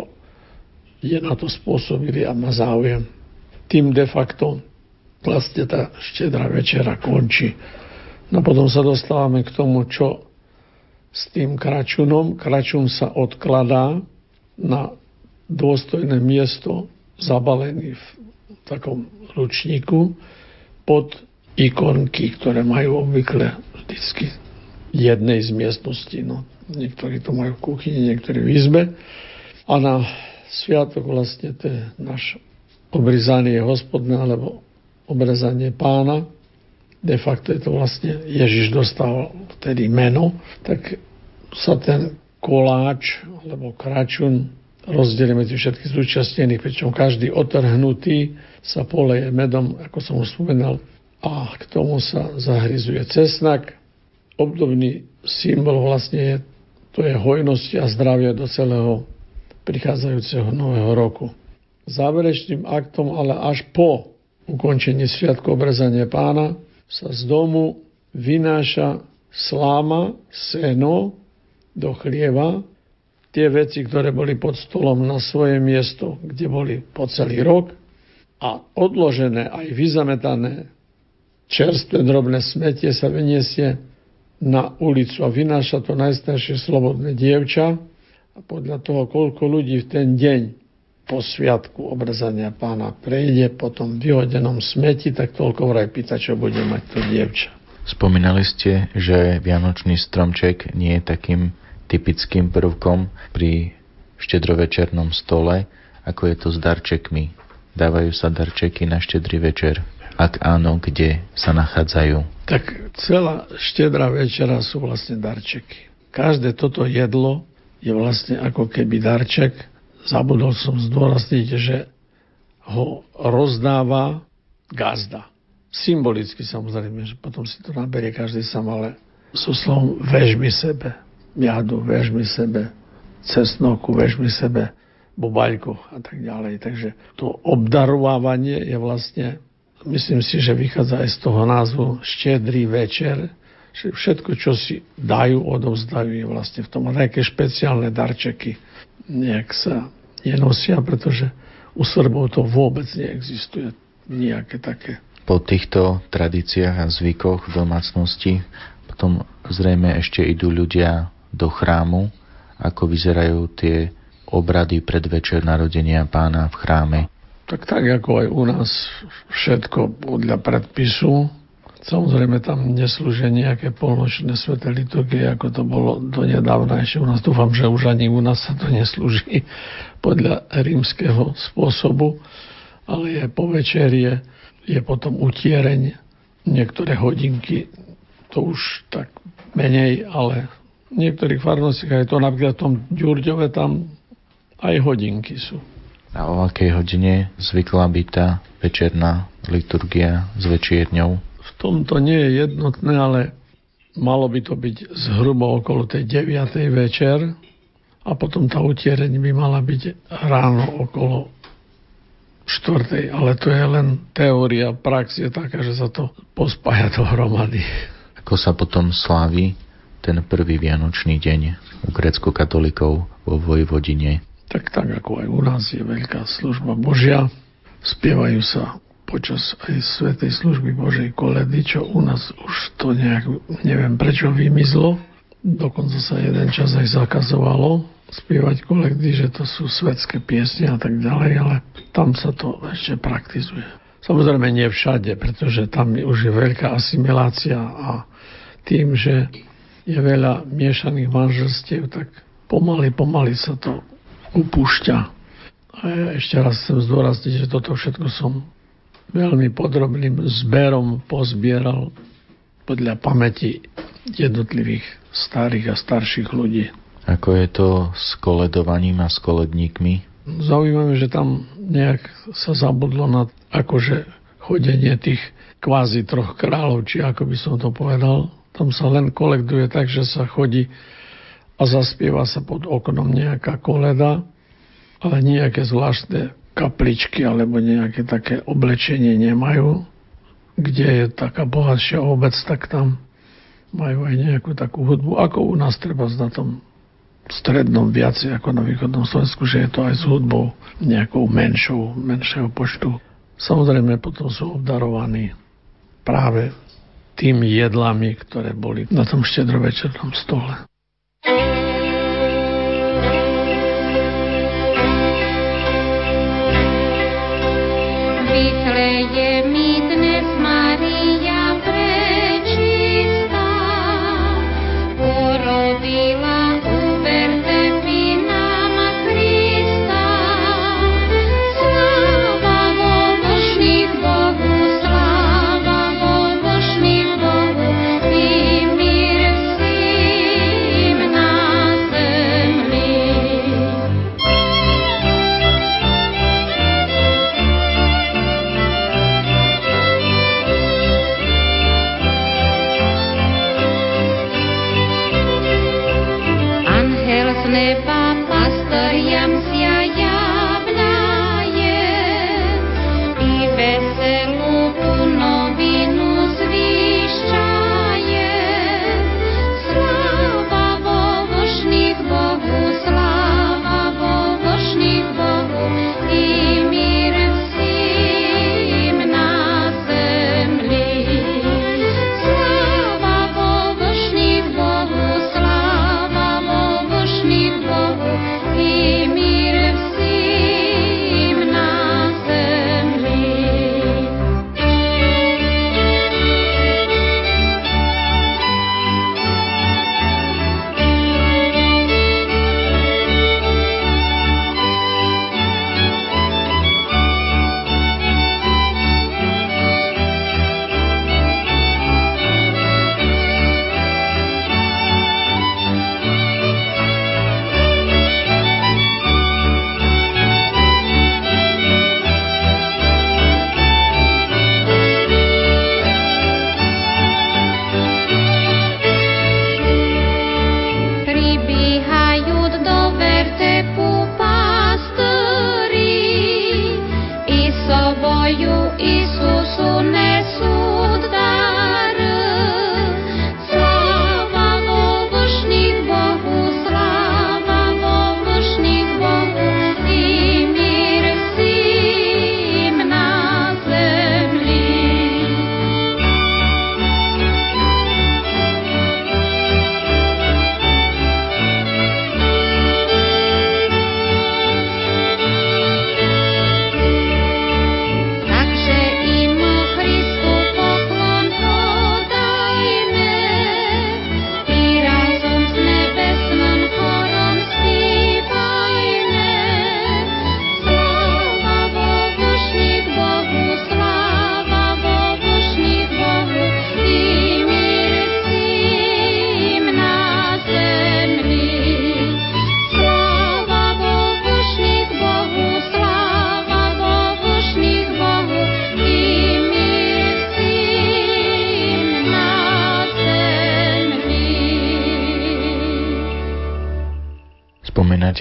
je 1.04 1.20
na 1.20 1.36
to 1.36 1.48
spôsobili 1.48 2.24
a 2.24 2.32
má 2.32 2.48
záujem. 2.48 3.04
Tým 3.68 3.92
de 3.92 4.08
facto 4.08 4.64
vlastne 5.20 5.64
tá 5.68 5.92
štedrá 6.12 6.48
večera 6.48 6.96
končí. 6.96 7.52
No 8.32 8.40
potom 8.40 8.68
sa 8.68 8.80
dostávame 8.80 9.44
k 9.44 9.52
tomu, 9.52 9.84
čo 9.88 10.24
s 11.12 11.28
tým 11.32 11.60
kračunom. 11.60 12.40
Kračun 12.40 12.88
sa 12.88 13.12
odkladá 13.12 14.00
na 14.56 14.96
dôstojné 15.48 16.18
miesto 16.24 16.88
zabalený 17.20 17.94
v 17.94 18.04
takom 18.64 19.06
ručníku 19.36 20.16
pod 20.88 21.12
ikonky, 21.54 22.34
ktoré 22.40 22.64
majú 22.64 23.04
obvykle 23.04 23.60
vždycky 23.84 24.43
jednej 24.94 25.42
z 25.42 25.50
miestností. 25.50 26.22
No, 26.22 26.46
niektorí 26.70 27.18
to 27.18 27.34
majú 27.34 27.58
v 27.58 27.64
kuchyni, 27.74 28.14
niektorí 28.14 28.38
v 28.46 28.50
izbe. 28.54 28.82
A 29.66 29.74
na 29.82 30.06
sviatok 30.48 31.02
vlastne 31.02 31.50
to 31.58 31.66
je 31.66 31.80
náš 31.98 32.38
obrizanie 32.94 33.58
hospodné 33.58 34.14
alebo 34.14 34.62
obrezanie 35.10 35.74
pána. 35.74 36.30
De 37.04 37.18
facto 37.20 37.52
je 37.52 37.60
to 37.60 37.74
vlastne, 37.74 38.24
Ježiš 38.24 38.72
dostal 38.72 39.34
vtedy 39.58 39.90
meno, 39.90 40.32
tak 40.64 40.96
sa 41.52 41.76
ten 41.76 42.16
koláč 42.40 43.20
alebo 43.44 43.76
kračun 43.76 44.48
rozdiely 44.88 45.32
medzi 45.32 45.56
všetkých 45.56 45.92
zúčastnených, 45.96 46.60
pričom 46.60 46.92
každý 46.92 47.32
otrhnutý 47.32 48.36
sa 48.60 48.84
poleje 48.84 49.32
medom, 49.32 49.76
ako 49.80 49.98
som 50.00 50.14
už 50.20 50.32
spomenal, 50.36 50.80
a 51.24 51.56
k 51.56 51.64
tomu 51.72 52.00
sa 52.04 52.36
zahryzuje 52.36 53.00
cesnak. 53.08 53.72
Obdobný 54.34 55.06
symbol 55.22 55.84
vlastne 55.86 56.20
je, 56.20 56.36
to 56.94 57.06
je 57.06 57.14
hojnosť 57.14 57.70
a 57.78 57.86
zdravie 57.90 58.30
do 58.34 58.50
celého 58.50 59.06
prichádzajúceho 59.64 60.50
nového 60.50 60.92
roku. 60.94 61.30
Záverečným 61.86 62.66
aktom, 62.66 63.14
ale 63.14 63.34
až 63.34 63.64
po 63.70 64.14
ukončení 64.50 65.08
sviatku 65.08 65.54
obrezania 65.54 66.08
pána, 66.10 66.58
sa 66.88 67.08
z 67.10 67.24
domu 67.24 67.80
vynáša 68.12 69.00
sláma, 69.32 70.14
seno 70.30 71.16
do 71.74 71.90
chlieva 71.98 72.62
tie 73.34 73.50
veci, 73.50 73.82
ktoré 73.82 74.14
boli 74.14 74.38
pod 74.38 74.54
stolom 74.54 75.02
na 75.02 75.18
svoje 75.18 75.58
miesto, 75.58 76.22
kde 76.22 76.46
boli 76.46 76.74
po 76.78 77.10
celý 77.10 77.42
rok 77.42 77.74
a 78.38 78.62
odložené 78.78 79.50
aj 79.50 79.66
vyzametané 79.74 80.70
čerstvé 81.50 82.06
drobné 82.06 82.38
smetie 82.38 82.94
sa 82.94 83.10
vyniesie 83.10 83.82
na 84.42 84.74
ulicu 84.82 85.22
a 85.22 85.28
vynáša 85.30 85.84
to 85.84 85.94
najstaršie 85.94 86.58
slobodné 86.58 87.14
dievča 87.14 87.78
a 88.34 88.38
podľa 88.42 88.82
toho, 88.82 89.06
koľko 89.06 89.46
ľudí 89.46 89.86
v 89.86 89.86
ten 89.86 90.08
deň 90.18 90.40
po 91.04 91.20
sviatku 91.20 91.84
obrzania 91.84 92.50
pána 92.50 92.96
prejde 92.96 93.52
po 93.54 93.68
tom 93.68 94.00
vyhodenom 94.00 94.58
smeti, 94.58 95.12
tak 95.12 95.36
toľko 95.36 95.70
vraj 95.70 95.92
pýta, 95.92 96.16
čo 96.16 96.34
bude 96.34 96.58
mať 96.64 96.82
to 96.90 96.98
dievča. 97.12 97.48
Spomínali 97.84 98.40
ste, 98.40 98.88
že 98.96 99.44
Vianočný 99.44 100.00
stromček 100.00 100.72
nie 100.72 100.96
je 100.96 101.02
takým 101.04 101.52
typickým 101.84 102.48
prvkom 102.48 103.12
pri 103.36 103.76
štedrovečernom 104.16 105.12
stole, 105.12 105.68
ako 106.08 106.32
je 106.32 106.36
to 106.40 106.48
s 106.48 106.58
darčekmi. 106.58 107.36
Dávajú 107.76 108.10
sa 108.16 108.32
darčeky 108.32 108.88
na 108.88 109.04
štedrý 109.04 109.36
večer. 109.52 109.84
Ak 110.14 110.38
áno, 110.40 110.78
kde 110.78 111.22
sa 111.34 111.50
nachádzajú? 111.50 112.46
Tak 112.46 112.94
celá 113.02 113.50
štedrá 113.58 114.12
večera 114.12 114.62
sú 114.62 114.82
vlastne 114.82 115.18
darčeky. 115.18 115.90
Každé 116.14 116.54
toto 116.54 116.86
jedlo 116.86 117.42
je 117.82 117.90
vlastne 117.90 118.38
ako 118.38 118.70
keby 118.70 119.02
darček. 119.02 119.52
Zabudol 120.06 120.54
som 120.54 120.78
zdôrazniť, 120.78 121.48
že 121.58 121.90
ho 122.70 123.02
rozdáva 123.18 124.22
gazda. 124.70 125.28
Symbolicky 125.74 126.46
samozrejme, 126.46 127.02
že 127.02 127.18
potom 127.18 127.42
si 127.42 127.58
to 127.60 127.74
naberie 127.74 128.14
každý 128.14 128.46
sám, 128.46 128.70
ale 128.70 128.94
so 129.34 129.50
slovom 129.50 129.98
vežmi 129.98 130.48
sebe 130.54 130.94
jadu, 131.34 131.82
vežmi 131.82 132.22
sebe 132.22 132.70
cesnoku, 133.26 133.90
vežmi 133.90 134.30
sebe 134.30 134.70
bobaľku 135.18 135.74
a 135.90 135.98
tak 135.98 136.22
ďalej. 136.22 136.62
Takže 136.62 136.88
to 137.18 137.34
obdarovávanie 137.42 138.62
je 138.62 138.76
vlastne, 138.78 139.26
myslím 139.86 140.20
si, 140.24 140.40
že 140.40 140.56
vychádza 140.56 141.04
aj 141.04 141.08
z 141.14 141.18
toho 141.20 141.42
názvu 141.44 141.86
štedrý 142.00 142.68
večer, 142.68 143.32
že 143.74 143.90
všetko, 143.90 144.30
čo 144.38 144.54
si 144.54 144.86
dajú, 144.94 145.42
odovzdajú 145.44 146.10
je 146.14 146.26
vlastne 146.26 146.62
v 146.62 146.68
tom. 146.70 146.88
Nejaké 146.88 147.20
špeciálne 147.26 147.90
darčeky 147.90 148.56
nejak 149.10 149.50
sa 149.50 149.90
nenosia, 150.22 150.78
pretože 150.80 151.28
u 151.74 151.82
Srbov 151.82 152.32
to 152.32 152.46
vôbec 152.46 152.86
neexistuje 152.94 153.74
nejaké 154.06 154.62
také. 154.62 155.02
Po 155.24 155.40
týchto 155.40 156.04
tradíciách 156.12 156.84
a 156.84 156.92
zvykoch 156.92 157.48
v 157.48 157.52
domácnosti 157.56 158.32
potom 158.86 159.24
zrejme 159.48 159.96
ešte 159.98 160.20
idú 160.20 160.52
ľudia 160.52 161.08
do 161.32 161.50
chrámu, 161.50 162.12
ako 162.60 162.86
vyzerajú 162.86 163.40
tie 163.56 163.90
obrady 164.30 164.84
predvečer 164.84 165.42
narodenia 165.42 166.06
pána 166.06 166.46
v 166.52 166.54
chráme. 166.60 167.00
Tak 167.44 167.68
tak 167.68 167.84
ako 167.84 168.24
aj 168.24 168.26
u 168.32 168.42
nás 168.48 168.70
všetko 169.28 170.00
podľa 170.00 170.40
predpisu. 170.40 171.28
Samozrejme 171.84 172.40
tam 172.40 172.72
neslúžia 172.72 173.28
nejaké 173.28 173.68
polnočné 173.76 174.40
sveté 174.40 174.72
liturgie, 174.72 175.28
ako 175.28 175.52
to 175.52 175.62
bolo 175.68 176.00
donedávna 176.00 176.80
ešte 176.80 177.04
u 177.04 177.04
nás. 177.04 177.20
Dúfam, 177.20 177.52
že 177.52 177.68
už 177.68 177.92
ani 177.92 178.08
u 178.08 178.24
nás 178.24 178.40
sa 178.40 178.56
to 178.56 178.72
neslúži 178.72 179.44
podľa 180.00 180.48
rímskeho 180.48 181.36
spôsobu, 181.52 182.16
ale 182.88 183.20
je 183.20 183.24
po 183.28 183.52
večerie, 183.52 184.24
je 184.64 184.80
potom 184.80 185.20
utiereň, 185.20 185.92
niektoré 186.48 186.96
hodinky, 186.96 187.68
to 188.32 188.56
už 188.56 188.88
tak 188.88 189.12
menej, 189.52 190.08
ale 190.08 190.48
niektorých 190.88 191.44
farnostiach 191.44 192.04
je 192.04 192.08
to 192.08 192.16
napríklad 192.16 192.56
v 192.56 192.62
tom 192.64 192.74
Ďurďove, 192.88 193.52
tam 193.52 193.92
aj 194.64 194.80
hodinky 194.80 195.36
sú. 195.36 195.60
A 196.14 196.30
o 196.30 196.46
akej 196.46 196.70
hodine 196.78 197.34
zvykla 197.42 197.90
byť 197.90 198.06
tá 198.14 198.38
večerná 198.62 199.26
liturgia 199.50 200.30
s 200.38 200.46
večierňou? 200.46 201.18
V 201.18 201.50
tomto 201.58 201.98
nie 201.98 202.14
je 202.14 202.46
jednotné, 202.46 202.94
ale 202.94 203.20
malo 203.98 204.30
by 204.30 204.40
to 204.46 204.54
byť 204.54 204.94
zhruba 204.94 205.58
okolo 205.58 205.90
tej 205.90 206.06
9. 206.06 206.54
večer 206.70 207.34
a 208.06 208.10
potom 208.14 208.46
tá 208.46 208.62
utiereň 208.62 209.10
by 209.10 209.30
mala 209.34 209.58
byť 209.58 209.82
ráno 210.30 210.86
okolo 210.86 211.34
4. 212.46 213.10
Ale 213.10 213.34
to 213.40 213.48
je 213.50 213.64
len 213.64 214.06
teória, 214.14 214.70
prax 214.70 215.18
je 215.18 215.28
taká, 215.34 215.66
že 215.66 215.74
sa 215.74 215.90
to 215.90 216.14
pospája 216.36 216.94
dohromady. 216.94 217.64
Ako 218.22 218.38
sa 218.38 218.54
potom 218.54 218.94
slávi 218.94 219.56
ten 220.04 220.20
prvý 220.22 220.60
vianočný 220.60 221.16
deň 221.16 221.40
u 221.84 221.90
grecko-katolíkov 221.90 222.92
vo 223.24 223.34
Vojvodine. 223.40 224.20
Tak 224.54 224.70
tak 224.70 224.86
ako 225.02 225.18
aj 225.18 225.26
u 225.26 225.40
nás 225.42 225.66
je 225.74 225.82
veľká 225.82 226.30
služba 226.30 226.78
Božia. 226.78 227.26
Spievajú 227.82 228.38
sa 228.38 228.78
počas 229.02 229.58
aj 229.66 229.82
Svetej 229.82 230.30
služby 230.30 230.78
Božej 230.78 231.10
koledy, 231.18 231.66
čo 231.66 231.82
u 231.82 231.98
nás 231.98 232.30
už 232.38 232.54
to 232.78 232.94
nejak, 232.94 233.26
neviem 233.66 233.98
prečo 233.98 234.30
vymizlo. 234.30 234.94
Dokonca 235.42 235.98
sa 235.98 236.22
jeden 236.22 236.54
čas 236.54 236.70
aj 236.78 236.86
zakazovalo 236.86 237.82
spievať 238.14 238.62
koledy, 238.62 239.26
že 239.26 239.34
to 239.34 239.42
sú 239.42 239.66
svetské 239.66 240.22
piesne 240.22 240.70
a 240.70 240.78
tak 240.78 241.02
ďalej, 241.02 241.32
ale 241.34 241.54
tam 241.90 242.14
sa 242.14 242.30
to 242.30 242.62
ešte 242.70 242.94
praktizuje. 243.02 243.66
Samozrejme 244.06 244.54
nie 244.54 244.70
všade, 244.70 245.18
pretože 245.18 245.66
tam 245.66 245.98
už 245.98 246.30
je 246.30 246.32
veľká 246.32 246.78
asimilácia 246.78 247.58
a 247.58 248.06
tým, 248.62 248.94
že 248.94 249.26
je 249.82 249.98
veľa 249.98 250.46
miešaných 250.46 251.10
manželstiev, 251.10 251.90
tak 251.90 252.08
pomaly, 252.46 252.94
pomaly 252.94 253.34
sa 253.34 253.58
to 253.58 253.82
upúšťa. 254.34 254.96
A 255.74 255.82
ja 255.90 256.08
ešte 256.18 256.36
raz 256.38 256.58
chcem 256.62 256.78
zdôrazniť, 256.82 257.46
že 257.46 257.50
toto 257.50 257.74
všetko 257.74 258.06
som 258.10 258.46
veľmi 259.14 259.50
podrobným 259.54 260.26
zberom 260.42 261.02
pozbieral 261.06 261.94
podľa 262.66 262.98
pamäti 262.98 263.62
jednotlivých 264.10 264.84
starých 265.14 265.72
a 265.72 265.76
starších 265.78 266.28
ľudí. 266.34 266.70
Ako 267.04 267.36
je 267.36 267.46
to 267.52 267.68
s 267.92 268.16
koledovaním 268.18 269.04
a 269.04 269.12
s 269.12 269.20
koledníkmi? 269.20 270.02
Zaujímavé, 270.24 270.96
že 270.96 271.12
tam 271.12 271.44
nejak 271.60 272.00
sa 272.32 272.56
zabudlo 272.56 273.04
na 273.04 273.28
akože 273.52 274.08
chodenie 274.40 274.96
tých 274.96 275.20
kvázi 275.60 276.08
troch 276.08 276.36
kráľov, 276.36 276.88
či 276.88 277.04
ako 277.04 277.28
by 277.28 277.36
som 277.36 277.54
to 277.60 277.68
povedal. 277.72 278.32
Tam 278.56 278.72
sa 278.72 278.88
len 278.88 279.12
kolektuje 279.12 279.68
tak, 279.68 279.92
že 279.92 280.08
sa 280.08 280.24
chodí 280.24 280.72
a 281.54 281.62
zaspieva 281.64 282.26
sa 282.26 282.42
pod 282.42 282.66
oknom 282.66 283.06
nejaká 283.06 283.62
koleda, 283.62 284.26
ale 284.98 285.16
nejaké 285.22 285.62
zvláštne 285.62 286.34
kapličky 286.54 287.26
alebo 287.26 287.58
nejaké 287.58 288.06
také 288.06 288.42
oblečenie 288.46 289.14
nemajú. 289.18 289.86
Kde 290.54 290.86
je 290.86 291.04
taká 291.10 291.42
bohatšia 291.42 291.98
obec, 291.98 292.34
tak 292.46 292.70
tam 292.70 293.02
majú 293.74 294.06
aj 294.06 294.14
nejakú 294.14 294.50
takú 294.54 294.86
hudbu, 294.86 295.18
ako 295.18 295.50
u 295.50 295.54
nás 295.58 295.74
treba 295.82 296.06
na 296.06 296.30
tom 296.30 296.62
strednom 297.26 297.90
viacej 297.90 298.38
ako 298.38 298.54
na 298.54 298.62
východnom 298.62 299.02
Slovensku, 299.02 299.48
že 299.48 299.66
je 299.66 299.68
to 299.72 299.80
aj 299.82 299.94
s 299.98 300.04
hudbou 300.06 300.54
nejakou 300.78 301.26
menšou, 301.26 301.96
menšieho 301.96 302.52
počtu. 302.54 303.00
Samozrejme 303.34 303.98
potom 303.98 304.30
sú 304.30 304.60
obdarovaní 304.60 305.34
práve 306.06 306.54
tými 307.18 307.50
jedlami, 307.50 308.14
ktoré 308.14 308.54
boli 308.54 308.86
na 308.94 309.02
tom 309.02 309.26
štedrovečernom 309.26 310.14
stole. 310.14 310.68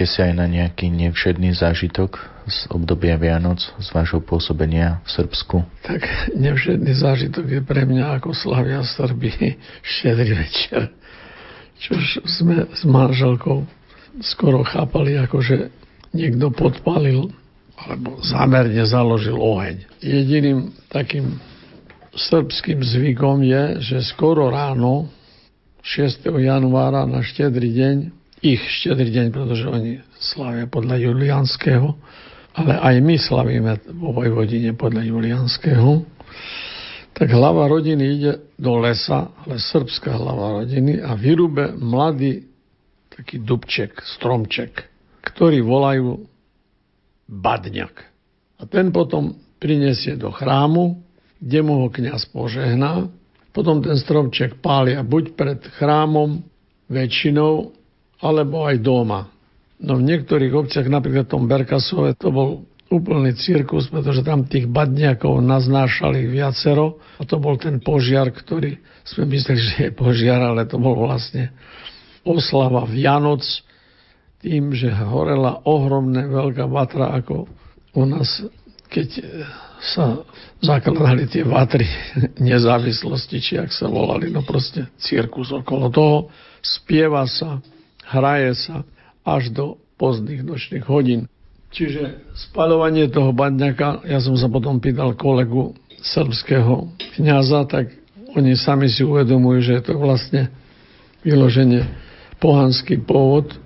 Spomínate 0.04 0.20
si 0.20 0.28
aj 0.28 0.36
na 0.36 0.47
nejaký 0.51 0.88
nevšedný 0.91 1.56
zážitok 1.56 2.20
z 2.43 2.68
obdobia 2.76 3.16
Vianoc, 3.16 3.64
z 3.64 3.88
vášho 3.95 4.20
pôsobenia 4.20 4.99
v 5.08 5.10
Srbsku? 5.16 5.64
Tak 5.80 6.04
nevšedný 6.36 6.91
zážitok 6.91 7.47
je 7.47 7.62
pre 7.64 7.88
mňa 7.88 8.20
ako 8.20 8.36
slavia 8.36 8.84
Srby 8.84 9.56
štedrý 9.80 10.36
večer. 10.36 10.91
Čož 11.80 12.20
sme 12.28 12.68
s 12.76 12.84
manželkou 12.84 13.64
skoro 14.20 14.68
chápali, 14.68 15.16
ako 15.16 15.39
že 15.39 15.72
niekto 16.12 16.51
podpalil 16.51 17.32
alebo 17.80 18.20
zámerne 18.20 18.84
založil 18.84 19.39
oheň. 19.39 19.88
Jediným 20.04 20.76
takým 20.91 21.39
srbským 22.12 22.84
zvykom 22.84 23.39
je, 23.39 23.64
že 23.80 24.04
skoro 24.12 24.51
ráno 24.51 25.08
6. 25.80 26.28
januára 26.28 27.08
na 27.08 27.24
štedrý 27.24 27.72
deň 27.72 28.22
ich 28.43 28.59
štedrý 28.59 29.07
deň, 29.07 29.27
pretože 29.31 29.63
oni 29.71 30.03
slavia 30.19 30.67
podľa 30.67 30.99
Julianského, 30.99 31.95
ale 32.53 32.75
aj 32.75 32.95
my 32.99 33.15
slavíme 33.15 33.71
vo 33.95 34.11
Vojvodine 34.11 34.75
podľa 34.75 35.07
Julianského, 35.07 36.03
tak 37.15 37.31
hlava 37.31 37.71
rodiny 37.71 38.03
ide 38.19 38.33
do 38.59 38.83
lesa, 38.83 39.31
ale 39.47 39.63
srbská 39.63 40.11
hlava 40.11 40.61
rodiny 40.61 40.99
a 40.99 41.15
vyrúbe 41.15 41.71
mladý 41.71 42.43
taký 43.15 43.39
dubček, 43.39 43.95
stromček, 44.19 44.91
ktorý 45.23 45.63
volajú 45.63 46.27
badňak. 47.29 47.95
A 48.59 48.67
ten 48.67 48.91
potom 48.91 49.39
prinesie 49.61 50.19
do 50.19 50.33
chrámu, 50.35 50.99
kde 51.39 51.59
mu 51.63 51.85
ho 51.85 51.87
kniaz 51.87 52.27
požehná, 52.27 53.07
potom 53.53 53.79
ten 53.79 53.95
stromček 53.95 54.59
pália 54.59 55.05
buď 55.05 55.37
pred 55.37 55.61
chrámom 55.77 56.41
väčšinou 56.89 57.82
alebo 58.24 58.63
aj 58.63 58.80
doma. 58.80 59.28
No 59.84 59.99
v 59.99 60.07
niektorých 60.07 60.55
obciach, 60.55 60.88
napríklad 60.88 61.28
v 61.28 61.34
tom 61.36 61.43
Berkasove, 61.43 62.15
to 62.15 62.32
bol 62.32 62.63
úplný 62.88 63.36
cirkus, 63.36 63.91
pretože 63.91 64.24
tam 64.24 64.47
tých 64.47 64.69
badniakov 64.69 65.43
naznášali 65.43 66.30
viacero 66.30 67.01
a 67.19 67.28
to 67.28 67.41
bol 67.41 67.59
ten 67.59 67.84
požiar, 67.84 68.32
ktorý 68.32 68.80
sme 69.03 69.28
mysleli, 69.34 69.59
že 69.59 69.76
je 69.89 69.91
požiar, 69.91 70.39
ale 70.39 70.63
to 70.69 70.80
bol 70.80 70.95
vlastne 70.95 71.51
oslava 72.24 72.88
Vianoc 72.88 73.43
tým, 74.39 74.71
že 74.71 74.93
horela 74.93 75.63
ohromné 75.67 76.30
veľká 76.30 76.69
vatra 76.69 77.17
ako 77.17 77.49
u 77.97 78.03
nás, 78.07 78.45
keď 78.88 79.09
sa 79.84 80.24
zakladali 80.63 81.28
tie 81.28 81.43
vatry 81.43 81.88
nezávislosti, 82.39 83.38
či 83.43 83.53
ak 83.59 83.74
sa 83.74 83.91
volali, 83.91 84.32
no 84.32 84.45
proste 84.47 84.88
cirkus 84.95 85.51
okolo 85.51 85.91
toho. 85.91 86.17
Spieva 86.63 87.28
sa, 87.28 87.59
hraje 88.14 88.53
sa 88.53 88.86
až 89.26 89.49
do 89.49 89.66
pozdných 89.97 90.45
nočných 90.45 90.86
hodín. 90.86 91.26
Čiže 91.74 92.22
spaľovanie 92.53 93.09
toho 93.09 93.34
badňaka, 93.34 94.05
ja 94.05 94.22
som 94.22 94.38
sa 94.38 94.45
potom 94.45 94.78
pýtal 94.78 95.18
kolegu 95.18 95.74
srbského 96.05 96.93
kniaza, 97.18 97.66
tak 97.66 97.89
oni 98.38 98.53
sami 98.53 98.93
si 98.93 99.01
uvedomujú, 99.01 99.57
že 99.66 99.74
je 99.82 99.84
to 99.89 99.93
vlastne 99.97 100.53
vyloženie 101.26 101.82
pohanský 102.38 103.01
pôvod, 103.01 103.57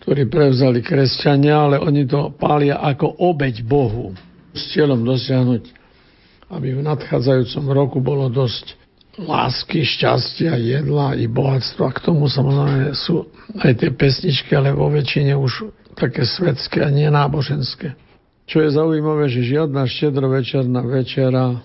ktorý 0.00 0.32
prevzali 0.32 0.80
kresťania, 0.80 1.60
ale 1.60 1.76
oni 1.76 2.08
to 2.08 2.32
pália 2.40 2.80
ako 2.80 3.20
obeď 3.20 3.60
Bohu 3.68 4.16
s 4.56 4.72
cieľom 4.72 5.04
dosiahnuť, 5.04 5.62
aby 6.56 6.68
v 6.72 6.80
nadchádzajúcom 6.88 7.64
roku 7.68 7.98
bolo 8.00 8.32
dosť 8.32 8.79
lásky, 9.20 9.84
šťastia, 9.84 10.56
jedla 10.56 11.12
i 11.16 11.28
bohatstva. 11.28 11.92
K 11.92 12.08
tomu 12.08 12.26
samozrejme 12.26 12.96
sú 12.96 13.28
aj 13.60 13.72
tie 13.76 13.90
pesničky, 13.92 14.56
ale 14.56 14.72
vo 14.72 14.88
väčšine 14.88 15.36
už 15.36 15.68
také 15.98 16.24
svetské 16.24 16.80
a 16.80 16.88
nenáboženské. 16.88 17.92
Čo 18.48 18.66
je 18.66 18.74
zaujímavé, 18.74 19.30
že 19.30 19.46
žiadna 19.46 19.86
štedrovečerná 19.86 20.82
večera 20.82 21.62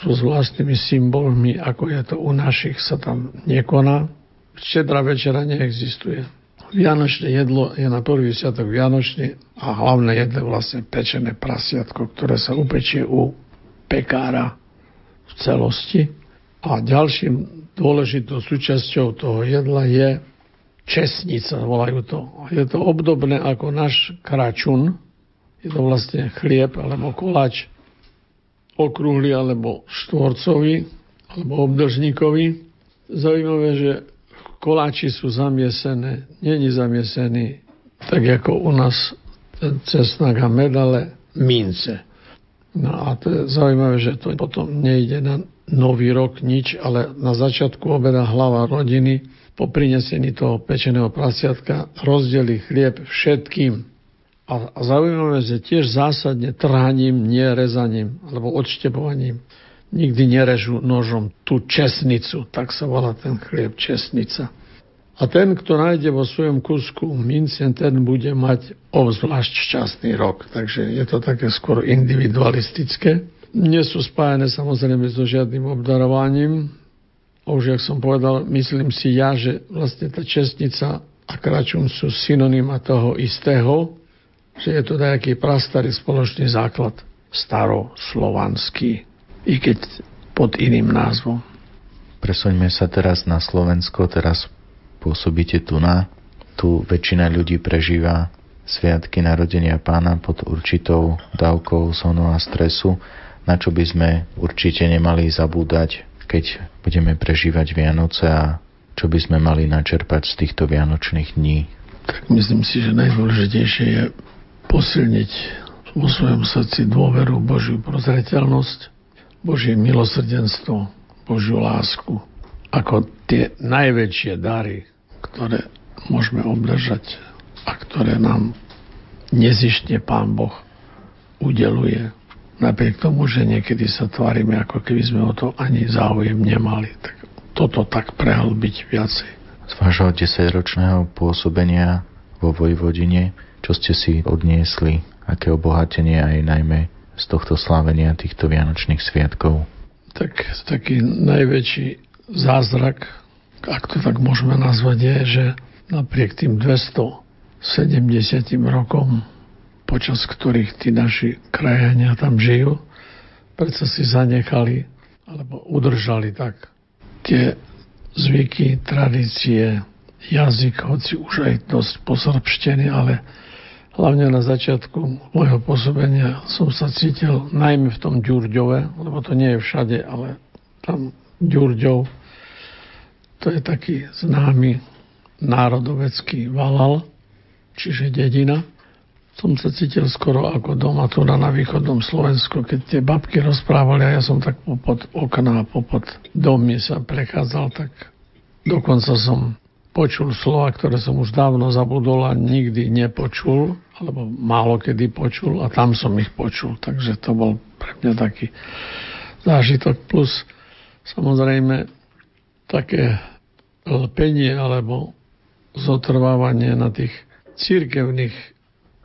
so 0.00 0.14
zvláštnymi 0.14 0.76
symbolmi, 0.76 1.52
ako 1.58 1.90
je 1.90 2.00
to 2.06 2.16
u 2.20 2.30
našich, 2.30 2.78
sa 2.78 2.96
tam 3.00 3.34
nekoná. 3.44 4.08
Štedrá 4.54 5.02
večera 5.02 5.42
neexistuje. 5.42 6.22
Vianočné 6.70 7.34
jedlo 7.34 7.74
je 7.74 7.88
na 7.90 7.98
prvý 7.98 8.30
sviatok 8.30 8.70
Vianočný 8.70 9.34
a 9.58 9.74
hlavné 9.74 10.22
jedlo 10.22 10.38
je 10.38 10.50
vlastne 10.54 10.80
pečené 10.86 11.34
prasiatko, 11.34 12.14
ktoré 12.14 12.38
sa 12.38 12.54
upečie 12.54 13.02
u 13.02 13.34
pekára 13.90 14.54
v 15.26 15.32
celosti. 15.34 16.19
A 16.60 16.84
ďalším 16.84 17.66
dôležitou 17.76 18.44
súčasťou 18.44 19.16
toho 19.16 19.40
jedla 19.44 19.88
je 19.88 20.08
česnica, 20.84 21.56
volajú 21.64 22.04
to. 22.04 22.18
Je 22.52 22.64
to 22.68 22.78
obdobné 22.82 23.40
ako 23.40 23.72
náš 23.72 24.12
kračun. 24.20 25.00
Je 25.64 25.72
to 25.72 25.80
vlastne 25.80 26.28
chlieb 26.40 26.76
alebo 26.76 27.12
koláč 27.16 27.68
okrúhly 28.76 29.32
alebo 29.32 29.84
štvorcový 29.88 30.88
alebo 31.32 31.68
obdržníkový. 31.68 32.64
Zaujímavé, 33.08 33.68
že 33.76 33.92
koláči 34.60 35.08
sú 35.08 35.28
zamiesené, 35.32 36.28
není 36.40 36.68
zamiesený 36.72 37.70
tak 38.08 38.24
ako 38.40 38.64
u 38.64 38.72
nás 38.72 39.12
cesnak 39.84 40.40
a 40.40 40.48
med, 40.48 40.72
mince. 41.36 42.00
No 42.74 43.08
a 43.08 43.18
to 43.18 43.30
je 43.30 43.40
zaujímavé, 43.50 43.98
že 43.98 44.16
to 44.16 44.32
potom 44.38 44.80
nejde 44.80 45.20
na 45.20 45.42
nový 45.70 46.12
rok 46.12 46.42
nič, 46.42 46.76
ale 46.78 47.14
na 47.16 47.32
začiatku 47.32 47.86
obeda 47.86 48.26
hlava 48.26 48.66
rodiny 48.66 49.26
po 49.54 49.70
prinesení 49.70 50.32
toho 50.32 50.58
pečeného 50.62 51.10
prasiatka 51.10 51.90
rozdeli 52.02 52.62
chlieb 52.64 53.02
všetkým. 53.04 53.86
A, 54.50 54.74
zaujímavé, 54.82 55.46
že 55.46 55.62
tiež 55.62 55.94
zásadne 55.94 56.50
trhaním, 56.50 57.22
nie 57.22 57.46
alebo 58.26 58.50
odštepovaním. 58.58 59.38
Nikdy 59.90 60.22
nerežú 60.26 60.78
nožom 60.82 61.34
tú 61.42 61.66
česnicu, 61.66 62.46
tak 62.50 62.70
sa 62.70 62.86
volá 62.86 63.14
ten 63.14 63.38
chlieb 63.38 63.74
česnica. 63.74 64.50
A 65.20 65.28
ten, 65.28 65.52
kto 65.52 65.76
nájde 65.76 66.08
vo 66.08 66.24
svojom 66.24 66.64
kusku 66.64 67.04
mince, 67.12 67.60
ten 67.76 68.00
bude 68.00 68.32
mať 68.32 68.72
obzvlášť 68.88 69.52
šťastný 69.68 70.16
rok. 70.16 70.48
Takže 70.48 70.96
je 70.96 71.04
to 71.04 71.20
také 71.20 71.52
skôr 71.52 71.84
individualistické. 71.84 73.28
Nie 73.50 73.82
sú 73.82 73.98
spájane 73.98 74.46
samozrejme 74.46 75.10
so 75.10 75.26
žiadnym 75.26 75.66
obdarovaním, 75.66 76.70
už 77.50 77.74
jak 77.74 77.80
som 77.82 77.98
povedal, 77.98 78.46
myslím 78.46 78.94
si 78.94 79.18
ja, 79.18 79.34
že 79.34 79.66
vlastne 79.66 80.06
tá 80.06 80.22
čestnica 80.22 81.02
a 81.26 81.34
kračun 81.34 81.90
sú 81.90 82.10
synonyma 82.10 82.78
toho 82.78 83.18
istého, 83.18 83.98
že 84.60 84.76
je 84.76 84.82
to 84.86 84.94
nejaký 85.00 85.34
prastarý 85.34 85.90
spoločný 85.90 86.46
základ, 86.46 86.94
staroslovanský, 87.30 89.02
i 89.46 89.54
keď 89.58 89.78
pod 90.36 90.58
iným 90.58 90.90
názvom. 90.90 91.42
Presoňme 92.20 92.68
sa 92.68 92.86
teraz 92.86 93.24
na 93.24 93.40
Slovensko, 93.40 94.04
teraz 94.10 94.46
pôsobíte 95.00 95.64
tu 95.64 95.80
na. 95.80 96.06
Tu 96.60 96.84
väčšina 96.84 97.32
ľudí 97.32 97.56
prežíva 97.56 98.28
sviatky 98.68 99.24
narodenia 99.24 99.80
pána 99.80 100.20
pod 100.20 100.44
určitou 100.44 101.16
dávkou 101.34 101.96
sonu 101.96 102.28
a 102.30 102.36
stresu, 102.36 103.00
na 103.48 103.54
čo 103.56 103.72
by 103.72 103.84
sme 103.84 104.08
určite 104.36 104.84
nemali 104.88 105.28
zabúdať 105.28 106.10
keď 106.30 106.62
budeme 106.86 107.18
prežívať 107.18 107.74
Vianoce 107.74 108.22
a 108.22 108.62
čo 108.94 109.10
by 109.10 109.18
sme 109.18 109.42
mali 109.42 109.66
načerpať 109.66 110.30
z 110.30 110.34
týchto 110.46 110.70
vianočných 110.70 111.34
dní? 111.34 111.66
Tak 112.06 112.30
myslím 112.30 112.62
si, 112.62 112.86
že 112.86 112.94
najdôležitejšie 112.94 113.86
je 113.90 114.04
posilniť 114.70 115.30
vo 115.98 116.06
svojom 116.06 116.46
srdci 116.46 116.86
dôveru, 116.86 117.42
Božiu 117.42 117.82
prozreteľnosť, 117.82 118.94
Božie 119.42 119.74
milosrdenstvo, 119.74 120.86
Božiu 121.26 121.58
lásku, 121.58 122.22
ako 122.70 123.10
tie 123.26 123.50
najväčšie 123.58 124.38
dary, 124.38 124.86
ktoré 125.18 125.66
môžeme 126.06 126.46
obdržať 126.46 127.18
a 127.66 127.74
ktoré 127.74 128.22
nám 128.22 128.54
nezištne 129.34 129.98
Pán 129.98 130.38
Boh 130.38 130.54
udeluje 131.42 132.14
napriek 132.60 133.00
tomu, 133.00 133.24
že 133.26 133.42
niekedy 133.42 133.88
sa 133.88 134.06
tvárime, 134.06 134.54
ako 134.60 134.84
keby 134.84 135.02
sme 135.02 135.20
o 135.24 135.32
to 135.32 135.56
ani 135.56 135.88
záujem 135.88 136.36
nemali. 136.36 136.92
Tak 137.00 137.16
toto 137.56 137.88
tak 137.88 138.14
prehlbiť 138.14 138.92
viacej. 138.92 139.30
Z 139.70 139.74
vášho 139.80 140.12
10-ročného 140.12 141.08
pôsobenia 141.16 142.04
vo 142.38 142.52
Vojvodine, 142.52 143.32
čo 143.60 143.72
ste 143.76 143.92
si 143.96 144.20
odniesli, 144.24 145.00
aké 145.28 145.52
obohatenie 145.52 146.20
aj 146.20 146.36
najmä 146.44 146.80
z 147.16 147.24
tohto 147.28 147.56
slávenia 147.56 148.16
týchto 148.16 148.48
Vianočných 148.48 149.00
sviatkov? 149.00 149.68
Tak 150.16 150.32
taký 150.66 151.00
najväčší 151.04 152.00
zázrak, 152.34 153.06
ak 153.62 153.84
to 153.92 154.00
tak 154.00 154.16
môžeme 154.18 154.56
nazvať, 154.56 154.98
je, 154.98 155.16
že 155.28 155.44
napriek 155.92 156.34
tým 156.34 156.56
270 156.58 157.20
rokom 158.72 159.22
počas 159.90 160.22
ktorých 160.22 160.78
tí 160.78 160.94
naši 160.94 161.42
krajania 161.50 162.14
tam 162.14 162.38
žijú, 162.38 162.78
predsa 163.58 163.90
si 163.90 164.06
zanechali 164.06 164.86
alebo 165.26 165.66
udržali 165.66 166.30
tak 166.30 166.70
tie 167.26 167.58
zvyky, 168.14 168.86
tradície, 168.86 169.82
jazyk, 170.30 170.86
hoci 170.86 171.18
už 171.18 171.34
aj 171.42 171.54
dosť 171.66 171.92
posrbštený, 172.06 172.86
ale 172.86 173.18
hlavne 173.98 174.30
na 174.30 174.46
začiatku 174.46 175.34
môjho 175.34 175.58
pôsobenia 175.58 176.46
som 176.46 176.70
sa 176.70 176.86
cítil 176.86 177.50
najmä 177.50 177.90
v 177.90 177.98
tom 177.98 178.22
Ďurďove, 178.22 178.94
lebo 178.94 179.18
to 179.26 179.34
nie 179.34 179.58
je 179.58 179.62
všade, 179.62 179.98
ale 180.06 180.38
tam 180.86 181.10
Ďurďov, 181.42 182.06
to 183.42 183.46
je 183.50 183.60
taký 183.60 184.06
známy 184.22 184.78
národovecký 185.42 186.46
valal, 186.52 187.02
čiže 187.74 188.12
dedina 188.12 188.62
som 189.40 189.56
sa 189.56 189.72
cítil 189.72 190.04
skoro 190.04 190.52
ako 190.52 190.76
doma 190.76 191.08
tu 191.08 191.24
na, 191.24 191.40
na 191.40 191.48
východnom 191.48 192.04
Slovensku, 192.04 192.60
keď 192.60 192.80
tie 192.84 193.00
babky 193.00 193.40
rozprávali 193.40 194.04
a 194.04 194.20
ja 194.20 194.22
som 194.22 194.36
tak 194.36 194.60
popod 194.60 195.08
okna 195.16 195.64
a 195.64 195.68
popod 195.68 196.04
domy 196.36 196.76
sa 196.76 197.00
prechádzal, 197.00 197.72
tak 197.72 197.88
dokonca 198.68 199.16
som 199.16 199.56
počul 199.96 200.36
slova, 200.36 200.68
ktoré 200.76 201.00
som 201.00 201.16
už 201.16 201.32
dávno 201.32 201.72
zabudol 201.72 202.28
a 202.28 202.36
nikdy 202.36 202.92
nepočul, 202.92 203.80
alebo 203.96 204.28
málo 204.28 204.76
kedy 204.76 205.08
počul 205.08 205.64
a 205.64 205.72
tam 205.72 205.96
som 205.96 206.12
ich 206.20 206.28
počul. 206.36 206.76
Takže 206.76 207.16
to 207.24 207.32
bol 207.32 207.56
pre 207.80 207.96
mňa 208.04 208.12
taký 208.20 208.52
zážitok. 209.42 210.04
Plus 210.04 210.30
samozrejme 211.16 211.88
také 212.68 213.16
lpenie 213.88 214.52
alebo 214.52 215.16
zotrvávanie 215.72 216.76
na 216.76 216.92
tých 216.92 217.12
církevných 217.56 218.59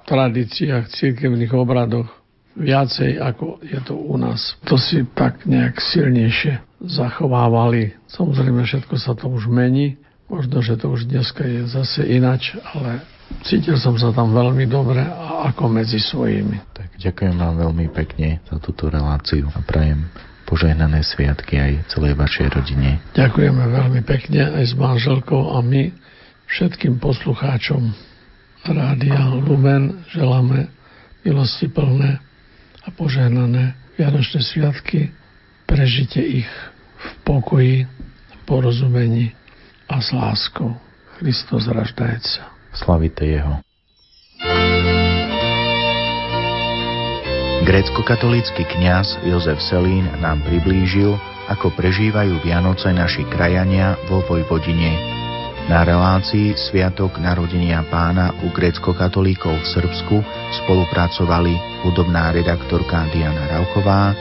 tradíciách, 0.06 0.89
církevných 0.93 1.51
obradoch 1.53 2.08
viacej, 2.56 3.20
ako 3.20 3.60
je 3.62 3.80
to 3.84 3.93
u 3.99 4.16
nás. 4.16 4.56
To 4.70 4.80
si 4.80 5.03
tak 5.12 5.43
nejak 5.43 5.76
silnejšie 5.82 6.64
zachovávali. 6.80 7.97
Samozrejme, 8.08 8.64
všetko 8.64 8.95
sa 8.95 9.12
to 9.14 9.28
už 9.28 9.51
mení. 9.51 9.99
Možno, 10.26 10.64
že 10.64 10.80
to 10.80 10.89
už 10.89 11.06
dneska 11.06 11.45
je 11.45 11.70
zase 11.70 12.01
inač, 12.01 12.58
ale 12.74 13.06
cítil 13.45 13.78
som 13.78 13.93
sa 13.93 14.10
tam 14.10 14.34
veľmi 14.34 14.66
dobre 14.66 15.03
a 15.06 15.51
ako 15.53 15.70
medzi 15.70 16.01
svojimi. 16.01 16.66
Tak 16.74 16.97
Ďakujem 16.97 17.36
vám 17.38 17.56
veľmi 17.62 17.88
pekne 17.93 18.41
za 18.49 18.58
túto 18.58 18.89
reláciu 18.89 19.45
a 19.53 19.60
prajem 19.62 20.10
požehnané 20.49 21.06
sviatky 21.06 21.58
aj 21.58 21.72
celej 21.93 22.18
vašej 22.18 22.47
rodine. 22.53 23.01
Ďakujeme 23.14 23.64
veľmi 23.70 24.01
pekne 24.06 24.49
aj 24.62 24.64
s 24.66 24.74
manželkou 24.74 25.53
a 25.53 25.62
my 25.62 25.93
všetkým 26.49 27.01
poslucháčom 27.01 27.93
Rádia 28.66 29.30
Lumen 29.30 30.01
želáme 30.09 30.66
milosti 31.22 31.70
plné 31.70 32.18
a 32.82 32.89
požehnané 32.89 33.78
Vianočné 33.93 34.41
sviatky. 34.41 35.13
Prežite 35.70 36.18
ich 36.18 36.49
v 36.97 37.09
pokoji, 37.22 37.86
porozumení 38.49 39.38
a 39.86 40.01
s 40.01 40.09
láskou. 40.09 40.74
Kristus 41.22 41.70
raždajca. 41.70 42.41
Slavite 42.74 43.24
Jeho. 43.24 43.61
Grécko-katolícky 47.66 48.66
kňaz 48.66 49.22
Jozef 49.30 49.61
Selín 49.61 50.09
nám 50.22 50.41
priblížil, 50.41 51.13
ako 51.53 51.70
prežívajú 51.78 52.41
Vianoce 52.41 52.89
naši 52.89 53.26
krajania 53.30 53.93
vo 54.09 54.26
Vojvodine. 54.26 55.14
Na 55.66 55.82
relácii 55.82 56.53
Sviatok 56.53 57.18
narodenia 57.18 57.82
pána 57.89 58.30
u 58.45 58.53
grécko-katolíkov 58.53 59.66
v 59.66 59.70
Srbsku 59.74 60.16
spolupracovali 60.61 61.57
hudobná 61.82 62.30
redaktorka 62.30 63.09
Diana 63.09 63.49
Rauchová, 63.49 64.13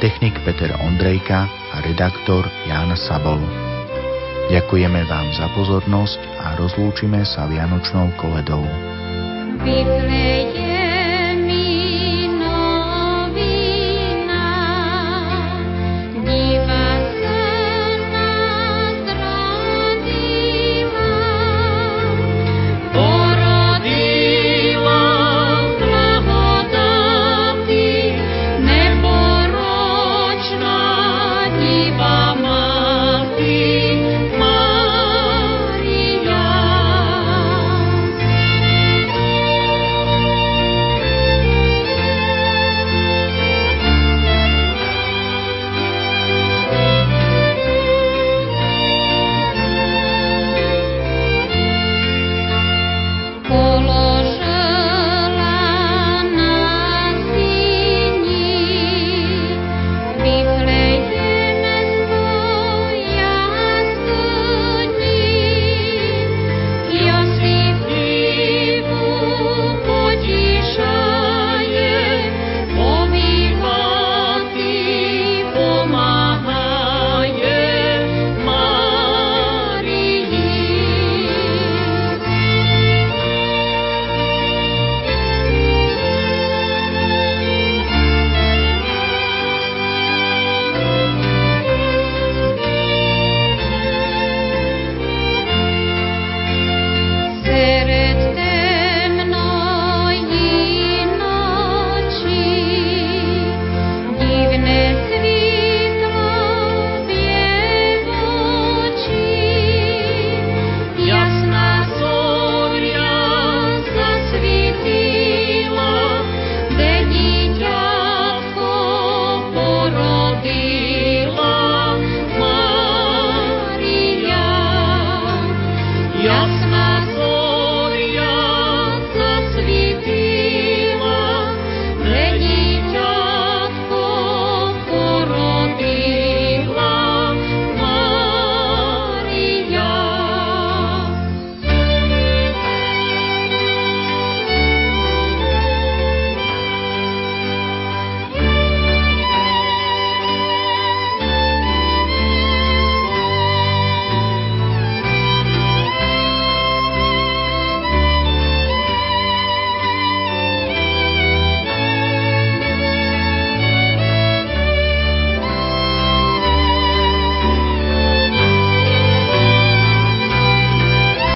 technik 0.00 0.40
Peter 0.48 0.72
Ondrejka 0.80 1.44
a 1.76 1.76
redaktor 1.84 2.48
Jan 2.64 2.96
Sabol. 2.96 3.44
Ďakujeme 4.48 5.04
vám 5.04 5.28
za 5.36 5.52
pozornosť 5.52 6.20
a 6.40 6.56
rozlúčime 6.56 7.28
sa 7.28 7.44
Vianočnou 7.44 8.16
koledou. 8.16 8.64